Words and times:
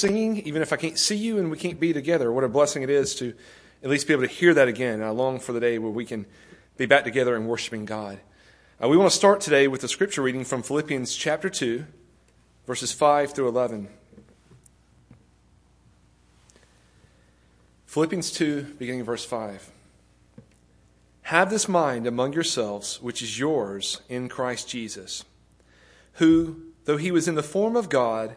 singing, 0.00 0.38
even 0.38 0.62
if 0.62 0.72
I 0.72 0.76
can't 0.76 0.98
see 0.98 1.16
you 1.16 1.38
and 1.38 1.50
we 1.50 1.58
can't 1.58 1.78
be 1.78 1.92
together. 1.92 2.32
What 2.32 2.42
a 2.42 2.48
blessing 2.48 2.82
it 2.82 2.90
is 2.90 3.14
to 3.16 3.34
at 3.82 3.90
least 3.90 4.06
be 4.06 4.14
able 4.14 4.22
to 4.22 4.28
hear 4.28 4.54
that 4.54 4.66
again. 4.66 5.02
I 5.02 5.10
long 5.10 5.38
for 5.38 5.52
the 5.52 5.60
day 5.60 5.78
where 5.78 5.90
we 5.90 6.04
can 6.04 6.26
be 6.78 6.86
back 6.86 7.04
together 7.04 7.36
and 7.36 7.46
worshiping 7.46 7.84
God. 7.84 8.18
Uh, 8.82 8.88
we 8.88 8.96
want 8.96 9.10
to 9.10 9.16
start 9.16 9.42
today 9.42 9.68
with 9.68 9.84
a 9.84 9.88
scripture 9.88 10.22
reading 10.22 10.44
from 10.44 10.62
Philippians 10.62 11.14
chapter 11.14 11.50
2, 11.50 11.84
verses 12.66 12.92
5 12.92 13.34
through 13.34 13.48
11. 13.48 13.88
Philippians 17.84 18.30
2, 18.30 18.76
beginning 18.78 19.04
verse 19.04 19.24
5. 19.24 19.70
Have 21.22 21.50
this 21.50 21.68
mind 21.68 22.06
among 22.06 22.32
yourselves, 22.32 23.02
which 23.02 23.20
is 23.20 23.38
yours 23.38 24.00
in 24.08 24.30
Christ 24.30 24.68
Jesus, 24.68 25.24
who, 26.14 26.62
though 26.86 26.96
he 26.96 27.10
was 27.10 27.28
in 27.28 27.34
the 27.34 27.42
form 27.42 27.76
of 27.76 27.90
God, 27.90 28.36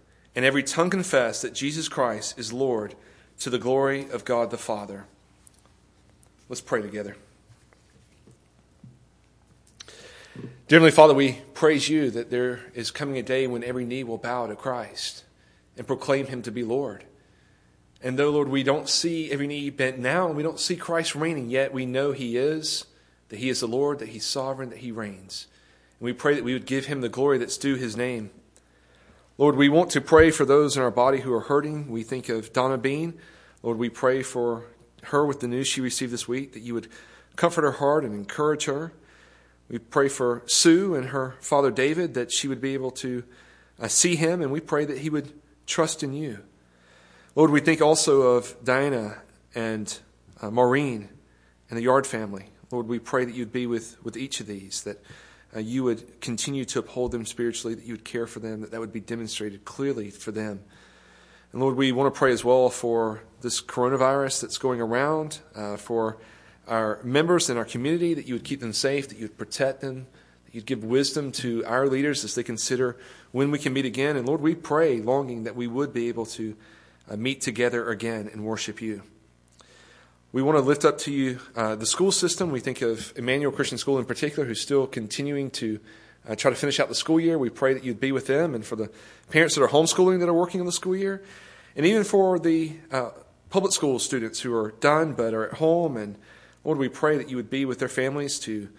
and 0.35 0.45
every 0.45 0.63
tongue 0.63 0.89
confess 0.89 1.41
that 1.41 1.53
Jesus 1.53 1.89
Christ 1.89 2.39
is 2.39 2.53
Lord 2.53 2.95
to 3.39 3.49
the 3.49 3.59
glory 3.59 4.09
of 4.09 4.25
God 4.25 4.51
the 4.51 4.57
Father. 4.57 5.05
Let's 6.47 6.61
pray 6.61 6.81
together. 6.81 7.15
Dear 10.35 10.79
Heavenly 10.79 10.91
Father, 10.91 11.13
we 11.13 11.41
praise 11.53 11.89
you 11.89 12.09
that 12.11 12.29
there 12.29 12.61
is 12.73 12.91
coming 12.91 13.17
a 13.17 13.23
day 13.23 13.45
when 13.45 13.63
every 13.63 13.83
knee 13.83 14.05
will 14.05 14.17
bow 14.17 14.47
to 14.47 14.55
Christ 14.55 15.25
and 15.75 15.85
proclaim 15.85 16.27
him 16.27 16.41
to 16.43 16.51
be 16.51 16.63
Lord. 16.63 17.03
And 18.01 18.17
though, 18.17 18.29
Lord, 18.29 18.47
we 18.47 18.63
don't 18.63 18.87
see 18.87 19.31
every 19.31 19.47
knee 19.47 19.69
bent 19.69 19.99
now 19.99 20.27
and 20.27 20.35
we 20.35 20.43
don't 20.43 20.59
see 20.59 20.75
Christ 20.75 21.13
reigning, 21.13 21.49
yet 21.49 21.73
we 21.73 21.85
know 21.85 22.13
he 22.13 22.37
is, 22.37 22.85
that 23.29 23.39
he 23.39 23.49
is 23.49 23.59
the 23.59 23.67
Lord, 23.67 23.99
that 23.99 24.09
he's 24.09 24.25
sovereign, 24.25 24.69
that 24.69 24.79
he 24.79 24.91
reigns. 24.91 25.47
And 25.99 26.05
we 26.05 26.13
pray 26.13 26.35
that 26.35 26.43
we 26.43 26.53
would 26.53 26.65
give 26.65 26.85
him 26.85 27.01
the 27.01 27.09
glory 27.09 27.37
that's 27.37 27.57
due 27.57 27.75
his 27.75 27.97
name. 27.97 28.31
Lord, 29.41 29.55
we 29.55 29.69
want 29.69 29.89
to 29.89 30.01
pray 30.01 30.29
for 30.29 30.45
those 30.45 30.77
in 30.77 30.83
our 30.83 30.91
body 30.91 31.21
who 31.21 31.33
are 31.33 31.39
hurting. 31.41 31.89
We 31.89 32.03
think 32.03 32.29
of 32.29 32.53
Donna 32.53 32.77
Bean. 32.77 33.15
Lord, 33.63 33.79
we 33.79 33.89
pray 33.89 34.21
for 34.21 34.65
her 35.05 35.25
with 35.25 35.39
the 35.39 35.47
news 35.47 35.67
she 35.67 35.81
received 35.81 36.13
this 36.13 36.27
week, 36.27 36.53
that 36.53 36.59
you 36.59 36.75
would 36.75 36.89
comfort 37.37 37.63
her 37.63 37.71
heart 37.71 38.05
and 38.05 38.13
encourage 38.13 38.65
her. 38.65 38.93
We 39.67 39.79
pray 39.79 40.09
for 40.09 40.43
Sue 40.45 40.93
and 40.93 41.07
her 41.07 41.37
father 41.41 41.71
David, 41.71 42.13
that 42.13 42.31
she 42.31 42.47
would 42.47 42.61
be 42.61 42.75
able 42.75 42.91
to 42.91 43.23
uh, 43.79 43.87
see 43.87 44.15
him, 44.15 44.43
and 44.43 44.51
we 44.51 44.59
pray 44.59 44.85
that 44.85 44.99
he 44.99 45.09
would 45.09 45.33
trust 45.65 46.03
in 46.03 46.13
you. 46.13 46.43
Lord, 47.33 47.49
we 47.49 47.61
think 47.61 47.81
also 47.81 48.21
of 48.21 48.55
Diana 48.63 49.23
and 49.55 49.97
uh, 50.39 50.51
Maureen 50.51 51.09
and 51.67 51.79
the 51.79 51.83
Yard 51.83 52.05
family. 52.05 52.49
Lord, 52.69 52.87
we 52.87 52.99
pray 52.99 53.25
that 53.25 53.33
you'd 53.33 53.51
be 53.51 53.65
with, 53.65 53.97
with 54.03 54.15
each 54.15 54.39
of 54.39 54.45
these, 54.45 54.83
that 54.83 55.03
uh, 55.55 55.59
you 55.59 55.83
would 55.83 56.21
continue 56.21 56.65
to 56.65 56.79
uphold 56.79 57.11
them 57.11 57.25
spiritually, 57.25 57.75
that 57.75 57.85
you 57.85 57.93
would 57.93 58.05
care 58.05 58.27
for 58.27 58.39
them, 58.39 58.61
that 58.61 58.71
that 58.71 58.79
would 58.79 58.93
be 58.93 58.99
demonstrated 58.99 59.65
clearly 59.65 60.09
for 60.09 60.31
them. 60.31 60.61
And 61.51 61.61
Lord, 61.61 61.75
we 61.75 61.91
want 61.91 62.13
to 62.13 62.17
pray 62.17 62.31
as 62.31 62.45
well 62.45 62.69
for 62.69 63.23
this 63.41 63.61
coronavirus 63.61 64.41
that's 64.41 64.57
going 64.57 64.79
around, 64.79 65.39
uh, 65.55 65.75
for 65.75 66.17
our 66.67 66.99
members 67.03 67.49
in 67.49 67.57
our 67.57 67.65
community, 67.65 68.13
that 68.13 68.27
you 68.27 68.35
would 68.35 68.45
keep 68.45 68.61
them 68.61 68.71
safe, 68.71 69.09
that 69.09 69.17
you 69.17 69.25
would 69.25 69.37
protect 69.37 69.81
them, 69.81 70.07
that 70.45 70.55
you'd 70.55 70.65
give 70.65 70.83
wisdom 70.83 71.31
to 71.33 71.65
our 71.65 71.87
leaders 71.87 72.23
as 72.23 72.35
they 72.35 72.43
consider 72.43 72.97
when 73.31 73.51
we 73.51 73.59
can 73.59 73.73
meet 73.73 73.85
again. 73.85 74.15
And 74.15 74.25
Lord, 74.25 74.41
we 74.41 74.55
pray, 74.55 75.01
longing 75.01 75.43
that 75.43 75.55
we 75.55 75.67
would 75.67 75.91
be 75.91 76.07
able 76.07 76.25
to 76.27 76.55
uh, 77.09 77.17
meet 77.17 77.41
together 77.41 77.89
again 77.89 78.29
and 78.31 78.45
worship 78.45 78.81
you. 78.81 79.03
We 80.33 80.41
want 80.41 80.57
to 80.57 80.61
lift 80.61 80.85
up 80.85 80.97
to 80.99 81.11
you 81.11 81.39
uh, 81.57 81.75
the 81.75 81.85
school 81.85 82.09
system. 82.09 82.51
We 82.51 82.61
think 82.61 82.81
of 82.81 83.11
Emmanuel 83.17 83.51
Christian 83.51 83.77
School 83.77 83.99
in 83.99 84.05
particular, 84.05 84.47
who's 84.47 84.61
still 84.61 84.87
continuing 84.87 85.51
to 85.51 85.81
uh, 86.25 86.35
try 86.35 86.49
to 86.49 86.55
finish 86.55 86.79
out 86.79 86.87
the 86.87 86.95
school 86.95 87.19
year. 87.19 87.37
We 87.37 87.49
pray 87.49 87.73
that 87.73 87.83
you'd 87.83 87.99
be 87.99 88.13
with 88.13 88.27
them 88.27 88.55
and 88.55 88.65
for 88.65 88.77
the 88.77 88.89
parents 89.29 89.55
that 89.55 89.61
are 89.61 89.67
homeschooling 89.67 90.21
that 90.21 90.29
are 90.29 90.33
working 90.33 90.61
on 90.61 90.65
the 90.65 90.71
school 90.71 90.95
year, 90.95 91.21
and 91.75 91.85
even 91.85 92.05
for 92.05 92.39
the 92.39 92.77
uh, 92.93 93.09
public 93.49 93.73
school 93.73 93.99
students 93.99 94.39
who 94.39 94.55
are 94.55 94.71
done 94.79 95.11
but 95.11 95.33
are 95.33 95.47
at 95.47 95.55
home. 95.55 95.97
And 95.97 96.17
Lord, 96.63 96.77
we 96.77 96.87
pray 96.87 97.17
that 97.17 97.29
you 97.29 97.35
would 97.35 97.49
be 97.49 97.65
with 97.65 97.79
their 97.79 97.89
families 97.89 98.39
to 98.39 98.69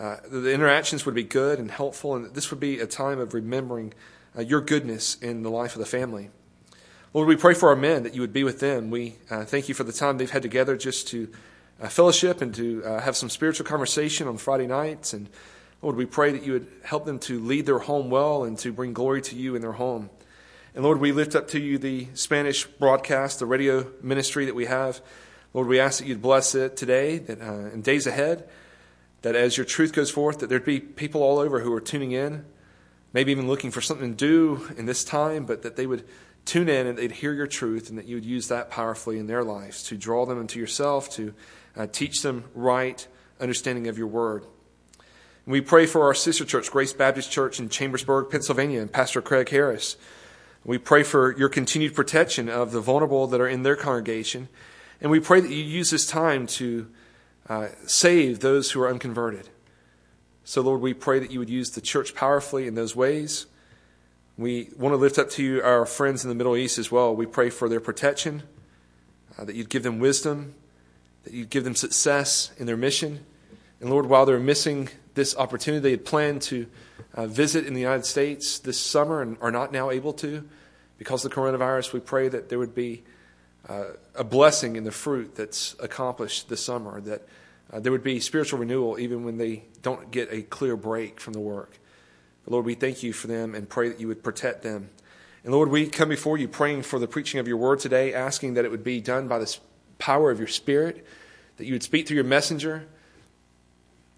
uh, 0.00 0.16
the 0.26 0.54
interactions 0.54 1.04
would 1.04 1.14
be 1.14 1.22
good 1.22 1.58
and 1.58 1.70
helpful, 1.70 2.14
and 2.14 2.34
this 2.34 2.50
would 2.50 2.60
be 2.60 2.80
a 2.80 2.86
time 2.86 3.18
of 3.18 3.34
remembering 3.34 3.92
uh, 4.38 4.40
your 4.40 4.62
goodness 4.62 5.16
in 5.16 5.42
the 5.42 5.50
life 5.50 5.74
of 5.74 5.80
the 5.80 5.86
family. 5.86 6.30
Lord, 7.14 7.28
we 7.28 7.36
pray 7.36 7.54
for 7.54 7.68
our 7.68 7.76
men 7.76 8.02
that 8.02 8.16
you 8.16 8.22
would 8.22 8.32
be 8.32 8.42
with 8.42 8.58
them. 8.58 8.90
We 8.90 9.14
uh, 9.30 9.44
thank 9.44 9.68
you 9.68 9.74
for 9.76 9.84
the 9.84 9.92
time 9.92 10.18
they've 10.18 10.28
had 10.28 10.42
together 10.42 10.76
just 10.76 11.06
to 11.08 11.30
uh, 11.80 11.88
fellowship 11.88 12.42
and 12.42 12.52
to 12.56 12.82
uh, 12.84 13.00
have 13.02 13.16
some 13.16 13.30
spiritual 13.30 13.64
conversation 13.66 14.26
on 14.26 14.36
Friday 14.36 14.66
nights. 14.66 15.12
And 15.12 15.28
Lord, 15.80 15.94
we 15.94 16.06
pray 16.06 16.32
that 16.32 16.42
you 16.42 16.54
would 16.54 16.66
help 16.82 17.04
them 17.06 17.20
to 17.20 17.38
lead 17.38 17.66
their 17.66 17.78
home 17.78 18.10
well 18.10 18.42
and 18.42 18.58
to 18.58 18.72
bring 18.72 18.94
glory 18.94 19.22
to 19.22 19.36
you 19.36 19.54
in 19.54 19.62
their 19.62 19.74
home. 19.74 20.10
And 20.74 20.82
Lord, 20.82 20.98
we 20.98 21.12
lift 21.12 21.36
up 21.36 21.46
to 21.50 21.60
you 21.60 21.78
the 21.78 22.08
Spanish 22.14 22.64
broadcast, 22.64 23.38
the 23.38 23.46
radio 23.46 23.86
ministry 24.02 24.46
that 24.46 24.56
we 24.56 24.64
have. 24.64 25.00
Lord, 25.52 25.68
we 25.68 25.78
ask 25.78 26.00
that 26.00 26.08
you'd 26.08 26.20
bless 26.20 26.56
it 26.56 26.76
today, 26.76 27.18
that 27.18 27.40
uh, 27.40 27.70
in 27.72 27.82
days 27.82 28.08
ahead, 28.08 28.48
that 29.22 29.36
as 29.36 29.56
your 29.56 29.66
truth 29.66 29.92
goes 29.92 30.10
forth, 30.10 30.40
that 30.40 30.48
there'd 30.48 30.64
be 30.64 30.80
people 30.80 31.22
all 31.22 31.38
over 31.38 31.60
who 31.60 31.72
are 31.74 31.80
tuning 31.80 32.10
in, 32.10 32.44
maybe 33.12 33.30
even 33.30 33.46
looking 33.46 33.70
for 33.70 33.80
something 33.80 34.16
to 34.16 34.16
do 34.16 34.68
in 34.76 34.86
this 34.86 35.04
time, 35.04 35.44
but 35.44 35.62
that 35.62 35.76
they 35.76 35.86
would 35.86 36.04
tune 36.44 36.68
in 36.68 36.86
and 36.86 36.98
they'd 36.98 37.12
hear 37.12 37.32
your 37.32 37.46
truth 37.46 37.88
and 37.88 37.98
that 37.98 38.06
you 38.06 38.16
would 38.16 38.24
use 38.24 38.48
that 38.48 38.70
powerfully 38.70 39.18
in 39.18 39.26
their 39.26 39.44
lives 39.44 39.82
to 39.84 39.96
draw 39.96 40.26
them 40.26 40.40
into 40.40 40.58
yourself, 40.58 41.10
to 41.10 41.34
uh, 41.76 41.86
teach 41.86 42.22
them 42.22 42.44
right 42.54 43.06
understanding 43.40 43.88
of 43.88 43.98
your 43.98 44.06
word. 44.06 44.44
And 45.46 45.52
we 45.52 45.60
pray 45.60 45.86
for 45.86 46.04
our 46.04 46.14
sister 46.14 46.44
church, 46.44 46.70
Grace 46.70 46.92
Baptist 46.92 47.30
Church 47.30 47.60
in 47.60 47.68
Chambersburg, 47.68 48.30
Pennsylvania, 48.30 48.80
and 48.80 48.90
Pastor 48.90 49.20
Craig 49.20 49.48
Harris. 49.48 49.96
We 50.64 50.78
pray 50.78 51.02
for 51.02 51.36
your 51.36 51.50
continued 51.50 51.94
protection 51.94 52.48
of 52.48 52.72
the 52.72 52.80
vulnerable 52.80 53.26
that 53.26 53.40
are 53.40 53.48
in 53.48 53.62
their 53.62 53.76
congregation. 53.76 54.48
And 55.00 55.10
we 55.10 55.20
pray 55.20 55.40
that 55.40 55.50
you 55.50 55.62
use 55.62 55.90
this 55.90 56.06
time 56.06 56.46
to 56.46 56.88
uh, 57.48 57.68
save 57.86 58.40
those 58.40 58.70
who 58.70 58.80
are 58.80 58.88
unconverted. 58.88 59.50
So, 60.44 60.62
Lord, 60.62 60.80
we 60.80 60.94
pray 60.94 61.18
that 61.18 61.30
you 61.30 61.38
would 61.38 61.50
use 61.50 61.70
the 61.70 61.82
church 61.82 62.14
powerfully 62.14 62.66
in 62.66 62.74
those 62.74 62.96
ways. 62.96 63.46
We 64.36 64.70
want 64.76 64.92
to 64.94 64.96
lift 64.96 65.18
up 65.20 65.30
to 65.30 65.44
you 65.44 65.62
our 65.62 65.86
friends 65.86 66.24
in 66.24 66.28
the 66.28 66.34
Middle 66.34 66.56
East 66.56 66.76
as 66.76 66.90
well. 66.90 67.14
We 67.14 67.24
pray 67.24 67.50
for 67.50 67.68
their 67.68 67.78
protection, 67.78 68.42
uh, 69.38 69.44
that 69.44 69.54
you'd 69.54 69.68
give 69.68 69.84
them 69.84 70.00
wisdom, 70.00 70.56
that 71.22 71.32
you'd 71.32 71.50
give 71.50 71.62
them 71.62 71.76
success 71.76 72.50
in 72.58 72.66
their 72.66 72.76
mission. 72.76 73.24
And 73.80 73.90
Lord, 73.90 74.06
while 74.06 74.26
they're 74.26 74.40
missing 74.40 74.88
this 75.14 75.36
opportunity, 75.36 75.80
they 75.80 75.90
had 75.92 76.04
planned 76.04 76.42
to 76.42 76.66
uh, 77.14 77.28
visit 77.28 77.64
in 77.64 77.74
the 77.74 77.80
United 77.80 78.06
States 78.06 78.58
this 78.58 78.80
summer 78.80 79.22
and 79.22 79.36
are 79.40 79.52
not 79.52 79.70
now 79.70 79.90
able 79.90 80.12
to 80.14 80.42
because 80.98 81.24
of 81.24 81.30
the 81.30 81.36
coronavirus. 81.36 81.92
We 81.92 82.00
pray 82.00 82.26
that 82.26 82.48
there 82.48 82.58
would 82.58 82.74
be 82.74 83.04
uh, 83.68 83.84
a 84.16 84.24
blessing 84.24 84.74
in 84.74 84.82
the 84.82 84.90
fruit 84.90 85.36
that's 85.36 85.76
accomplished 85.78 86.48
this 86.48 86.64
summer, 86.64 87.00
that 87.02 87.22
uh, 87.72 87.78
there 87.78 87.92
would 87.92 88.02
be 88.02 88.18
spiritual 88.18 88.58
renewal 88.58 88.98
even 88.98 89.24
when 89.24 89.38
they 89.38 89.62
don't 89.82 90.10
get 90.10 90.32
a 90.32 90.42
clear 90.42 90.76
break 90.76 91.20
from 91.20 91.34
the 91.34 91.40
work. 91.40 91.78
Lord, 92.46 92.64
we 92.64 92.74
thank 92.74 93.02
you 93.02 93.12
for 93.12 93.26
them 93.26 93.54
and 93.54 93.68
pray 93.68 93.88
that 93.88 94.00
you 94.00 94.08
would 94.08 94.22
protect 94.22 94.62
them. 94.62 94.90
And 95.42 95.52
Lord, 95.52 95.68
we 95.68 95.86
come 95.86 96.08
before 96.08 96.38
you 96.38 96.48
praying 96.48 96.82
for 96.82 96.98
the 96.98 97.06
preaching 97.06 97.40
of 97.40 97.48
your 97.48 97.56
word 97.56 97.78
today, 97.78 98.14
asking 98.14 98.54
that 98.54 98.64
it 98.64 98.70
would 98.70 98.84
be 98.84 99.00
done 99.00 99.28
by 99.28 99.38
the 99.38 99.56
power 99.98 100.30
of 100.30 100.38
your 100.38 100.48
Spirit, 100.48 101.06
that 101.56 101.66
you 101.66 101.74
would 101.74 101.82
speak 101.82 102.06
through 102.06 102.16
your 102.16 102.24
messenger. 102.24 102.86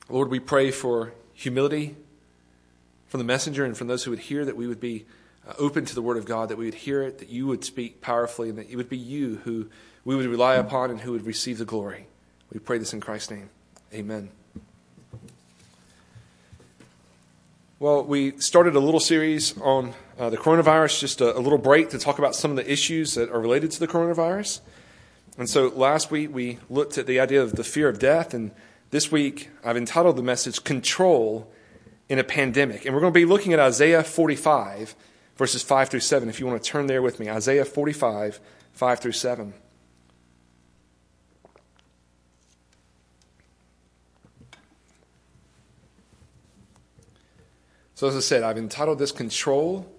Lord, 0.08 0.30
we 0.30 0.40
pray 0.40 0.70
for 0.70 1.12
humility 1.34 1.96
from 3.08 3.18
the 3.18 3.24
messenger 3.24 3.64
and 3.64 3.76
from 3.76 3.88
those 3.88 4.04
who 4.04 4.10
would 4.10 4.20
hear, 4.20 4.44
that 4.44 4.56
we 4.56 4.66
would 4.66 4.80
be 4.80 5.04
uh, 5.46 5.52
open 5.58 5.84
to 5.84 5.94
the 5.94 6.02
word 6.02 6.16
of 6.16 6.24
God, 6.24 6.48
that 6.48 6.58
we 6.58 6.64
would 6.64 6.74
hear 6.74 7.02
it, 7.02 7.18
that 7.18 7.28
you 7.28 7.46
would 7.46 7.64
speak 7.64 8.00
powerfully, 8.00 8.48
and 8.48 8.58
that 8.58 8.70
it 8.70 8.76
would 8.76 8.88
be 8.88 8.96
you 8.96 9.40
who 9.44 9.68
we 10.04 10.16
would 10.16 10.26
rely 10.26 10.54
upon 10.54 10.90
and 10.90 11.00
who 11.00 11.12
would 11.12 11.26
receive 11.26 11.58
the 11.58 11.64
glory. 11.64 12.06
We 12.52 12.60
pray 12.60 12.78
this 12.78 12.92
in 12.92 13.00
Christ's 13.00 13.32
name. 13.32 13.50
Amen. 13.92 14.30
Well, 17.78 18.04
we 18.04 18.38
started 18.38 18.74
a 18.74 18.80
little 18.80 19.00
series 19.00 19.54
on 19.60 19.92
uh, 20.18 20.30
the 20.30 20.38
coronavirus, 20.38 20.98
just 20.98 21.20
a, 21.20 21.36
a, 21.36 21.40
little 21.40 21.58
break 21.58 21.90
to 21.90 21.98
talk 21.98 22.18
about 22.18 22.34
some 22.34 22.50
of 22.50 22.56
the 22.56 22.72
issues 22.72 23.12
that 23.16 23.28
are 23.28 23.38
related 23.38 23.70
to 23.72 23.80
the 23.80 23.86
coronavirus. 23.86 24.60
And 25.36 25.46
so 25.46 25.68
last 25.68 26.10
week 26.10 26.34
we 26.34 26.58
looked 26.70 26.96
at 26.96 27.06
the 27.06 27.20
idea 27.20 27.42
of 27.42 27.52
the 27.52 27.62
fear 27.62 27.90
of 27.90 27.98
death, 27.98 28.32
and 28.32 28.50
this 28.92 29.12
week 29.12 29.50
I've 29.62 29.76
entitled 29.76 30.16
the 30.16 30.22
message 30.22 30.64
Control 30.64 31.52
in 32.08 32.18
a 32.18 32.24
Pandemic. 32.24 32.86
And 32.86 32.94
we're 32.94 33.02
going 33.02 33.12
to 33.12 33.20
be 33.20 33.26
looking 33.26 33.52
at 33.52 33.60
Isaiah 33.60 34.02
45, 34.02 34.96
verses 35.36 35.62
5 35.62 35.90
through 35.90 36.00
7, 36.00 36.30
if 36.30 36.40
you 36.40 36.46
want 36.46 36.62
to 36.62 36.66
turn 36.66 36.86
there 36.86 37.02
with 37.02 37.20
me. 37.20 37.28
Isaiah 37.28 37.66
45, 37.66 38.40
5 38.72 39.00
through 39.00 39.12
7. 39.12 39.52
So, 47.96 48.06
as 48.06 48.14
I 48.14 48.20
said, 48.20 48.42
I've 48.42 48.58
entitled 48.58 48.98
this 48.98 49.10
Control 49.10 49.90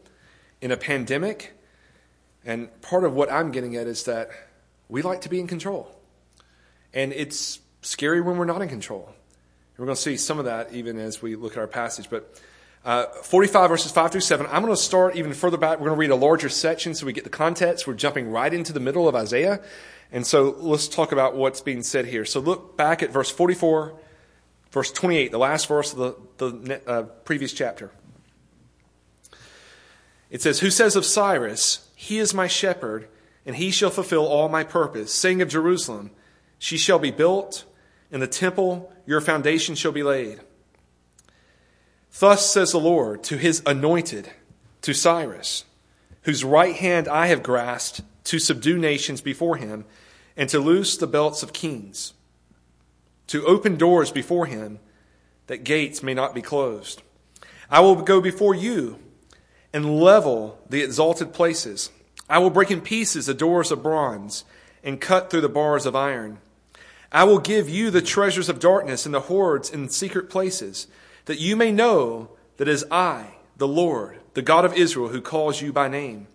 in 0.61 0.71
a 0.71 0.77
Pandemic. 0.77 1.53
And 2.45 2.69
part 2.83 3.03
of 3.03 3.15
what 3.15 3.31
I'm 3.31 3.51
getting 3.51 3.75
at 3.75 3.87
is 3.87 4.03
that 4.03 4.29
we 4.87 5.01
like 5.01 5.21
to 5.21 5.29
be 5.29 5.39
in 5.39 5.47
control. 5.47 5.91
And 6.93 7.11
it's 7.11 7.59
scary 7.81 8.21
when 8.21 8.37
we're 8.37 8.45
not 8.45 8.61
in 8.61 8.69
control. 8.69 9.05
And 9.07 9.79
we're 9.79 9.87
going 9.87 9.95
to 9.95 10.01
see 10.01 10.15
some 10.15 10.37
of 10.37 10.45
that 10.45 10.73
even 10.73 10.99
as 10.99 11.23
we 11.23 11.35
look 11.35 11.53
at 11.53 11.57
our 11.57 11.65
passage. 11.65 12.07
But 12.07 12.39
uh, 12.85 13.07
45 13.23 13.67
verses 13.71 13.91
5 13.91 14.11
through 14.11 14.21
7, 14.21 14.45
I'm 14.45 14.61
going 14.61 14.75
to 14.75 14.79
start 14.79 15.15
even 15.15 15.33
further 15.33 15.57
back. 15.57 15.79
We're 15.79 15.87
going 15.87 15.97
to 15.97 15.99
read 15.99 16.11
a 16.11 16.15
larger 16.15 16.49
section 16.49 16.93
so 16.93 17.07
we 17.07 17.13
get 17.13 17.23
the 17.23 17.31
context. 17.31 17.87
We're 17.87 17.95
jumping 17.95 18.29
right 18.29 18.53
into 18.53 18.73
the 18.73 18.79
middle 18.79 19.07
of 19.07 19.15
Isaiah. 19.15 19.59
And 20.11 20.25
so 20.25 20.55
let's 20.59 20.87
talk 20.87 21.13
about 21.13 21.35
what's 21.35 21.61
being 21.61 21.81
said 21.81 22.05
here. 22.05 22.25
So 22.25 22.41
look 22.41 22.77
back 22.77 23.01
at 23.01 23.09
verse 23.09 23.31
44 23.31 23.99
verse 24.77 24.91
28, 24.91 25.31
the 25.31 25.39
last 25.39 25.67
verse 25.67 25.91
of 25.91 26.15
the, 26.37 26.51
the 26.51 26.81
uh, 26.87 27.01
previous 27.25 27.51
chapter. 27.51 27.89
It 30.29 30.43
says, 30.43 30.59
Who 30.59 30.69
says 30.69 30.95
of 30.95 31.03
Cyrus, 31.03 31.89
He 31.95 32.19
is 32.19 32.31
my 32.31 32.45
shepherd, 32.45 33.07
and 33.43 33.55
he 33.55 33.71
shall 33.71 33.89
fulfill 33.89 34.27
all 34.27 34.49
my 34.49 34.63
purpose, 34.63 35.11
saying 35.11 35.41
of 35.41 35.49
Jerusalem, 35.49 36.11
She 36.59 36.77
shall 36.77 36.99
be 36.99 37.09
built, 37.09 37.65
and 38.11 38.21
the 38.21 38.27
temple, 38.27 38.93
your 39.07 39.19
foundation 39.19 39.73
shall 39.73 39.91
be 39.91 40.03
laid. 40.03 40.41
Thus 42.19 42.47
says 42.47 42.71
the 42.71 42.79
Lord 42.79 43.23
to 43.23 43.37
his 43.37 43.63
anointed, 43.65 44.29
to 44.83 44.93
Cyrus, 44.93 45.65
whose 46.21 46.43
right 46.43 46.75
hand 46.75 47.07
I 47.07 47.27
have 47.27 47.41
grasped 47.41 48.01
to 48.25 48.37
subdue 48.37 48.77
nations 48.77 49.21
before 49.21 49.55
him, 49.55 49.85
and 50.35 50.47
to 50.49 50.59
loose 50.59 50.97
the 50.97 51.07
belts 51.07 51.41
of 51.41 51.51
kings 51.51 52.13
to 53.27 53.45
open 53.45 53.77
doors 53.77 54.11
before 54.11 54.45
him 54.45 54.79
that 55.47 55.63
gates 55.63 56.03
may 56.03 56.13
not 56.13 56.33
be 56.33 56.41
closed. 56.41 57.01
I 57.69 57.81
will 57.81 57.95
go 57.95 58.21
before 58.21 58.55
you 58.55 58.99
and 59.73 59.99
level 59.99 60.59
the 60.69 60.81
exalted 60.81 61.33
places. 61.33 61.89
I 62.29 62.39
will 62.39 62.49
break 62.49 62.71
in 62.71 62.81
pieces 62.81 63.25
the 63.25 63.33
doors 63.33 63.71
of 63.71 63.83
bronze 63.83 64.43
and 64.83 65.01
cut 65.01 65.29
through 65.29 65.41
the 65.41 65.49
bars 65.49 65.85
of 65.85 65.95
iron. 65.95 66.39
I 67.11 67.23
will 67.23 67.39
give 67.39 67.69
you 67.69 67.89
the 67.89 68.01
treasures 68.01 68.49
of 68.49 68.59
darkness 68.59 69.05
and 69.05 69.15
the 69.15 69.21
hoards 69.21 69.69
in 69.69 69.89
secret 69.89 70.29
places, 70.29 70.87
that 71.25 71.39
you 71.39 71.55
may 71.55 71.71
know 71.71 72.31
that 72.57 72.67
it 72.67 72.71
is 72.71 72.85
I, 72.91 73.35
the 73.57 73.67
Lord, 73.67 74.19
the 74.33 74.41
God 74.41 74.65
of 74.65 74.73
Israel, 74.73 75.09
who 75.09 75.21
calls 75.21 75.61
you 75.61 75.71
by 75.71 75.87
name. 75.87 76.27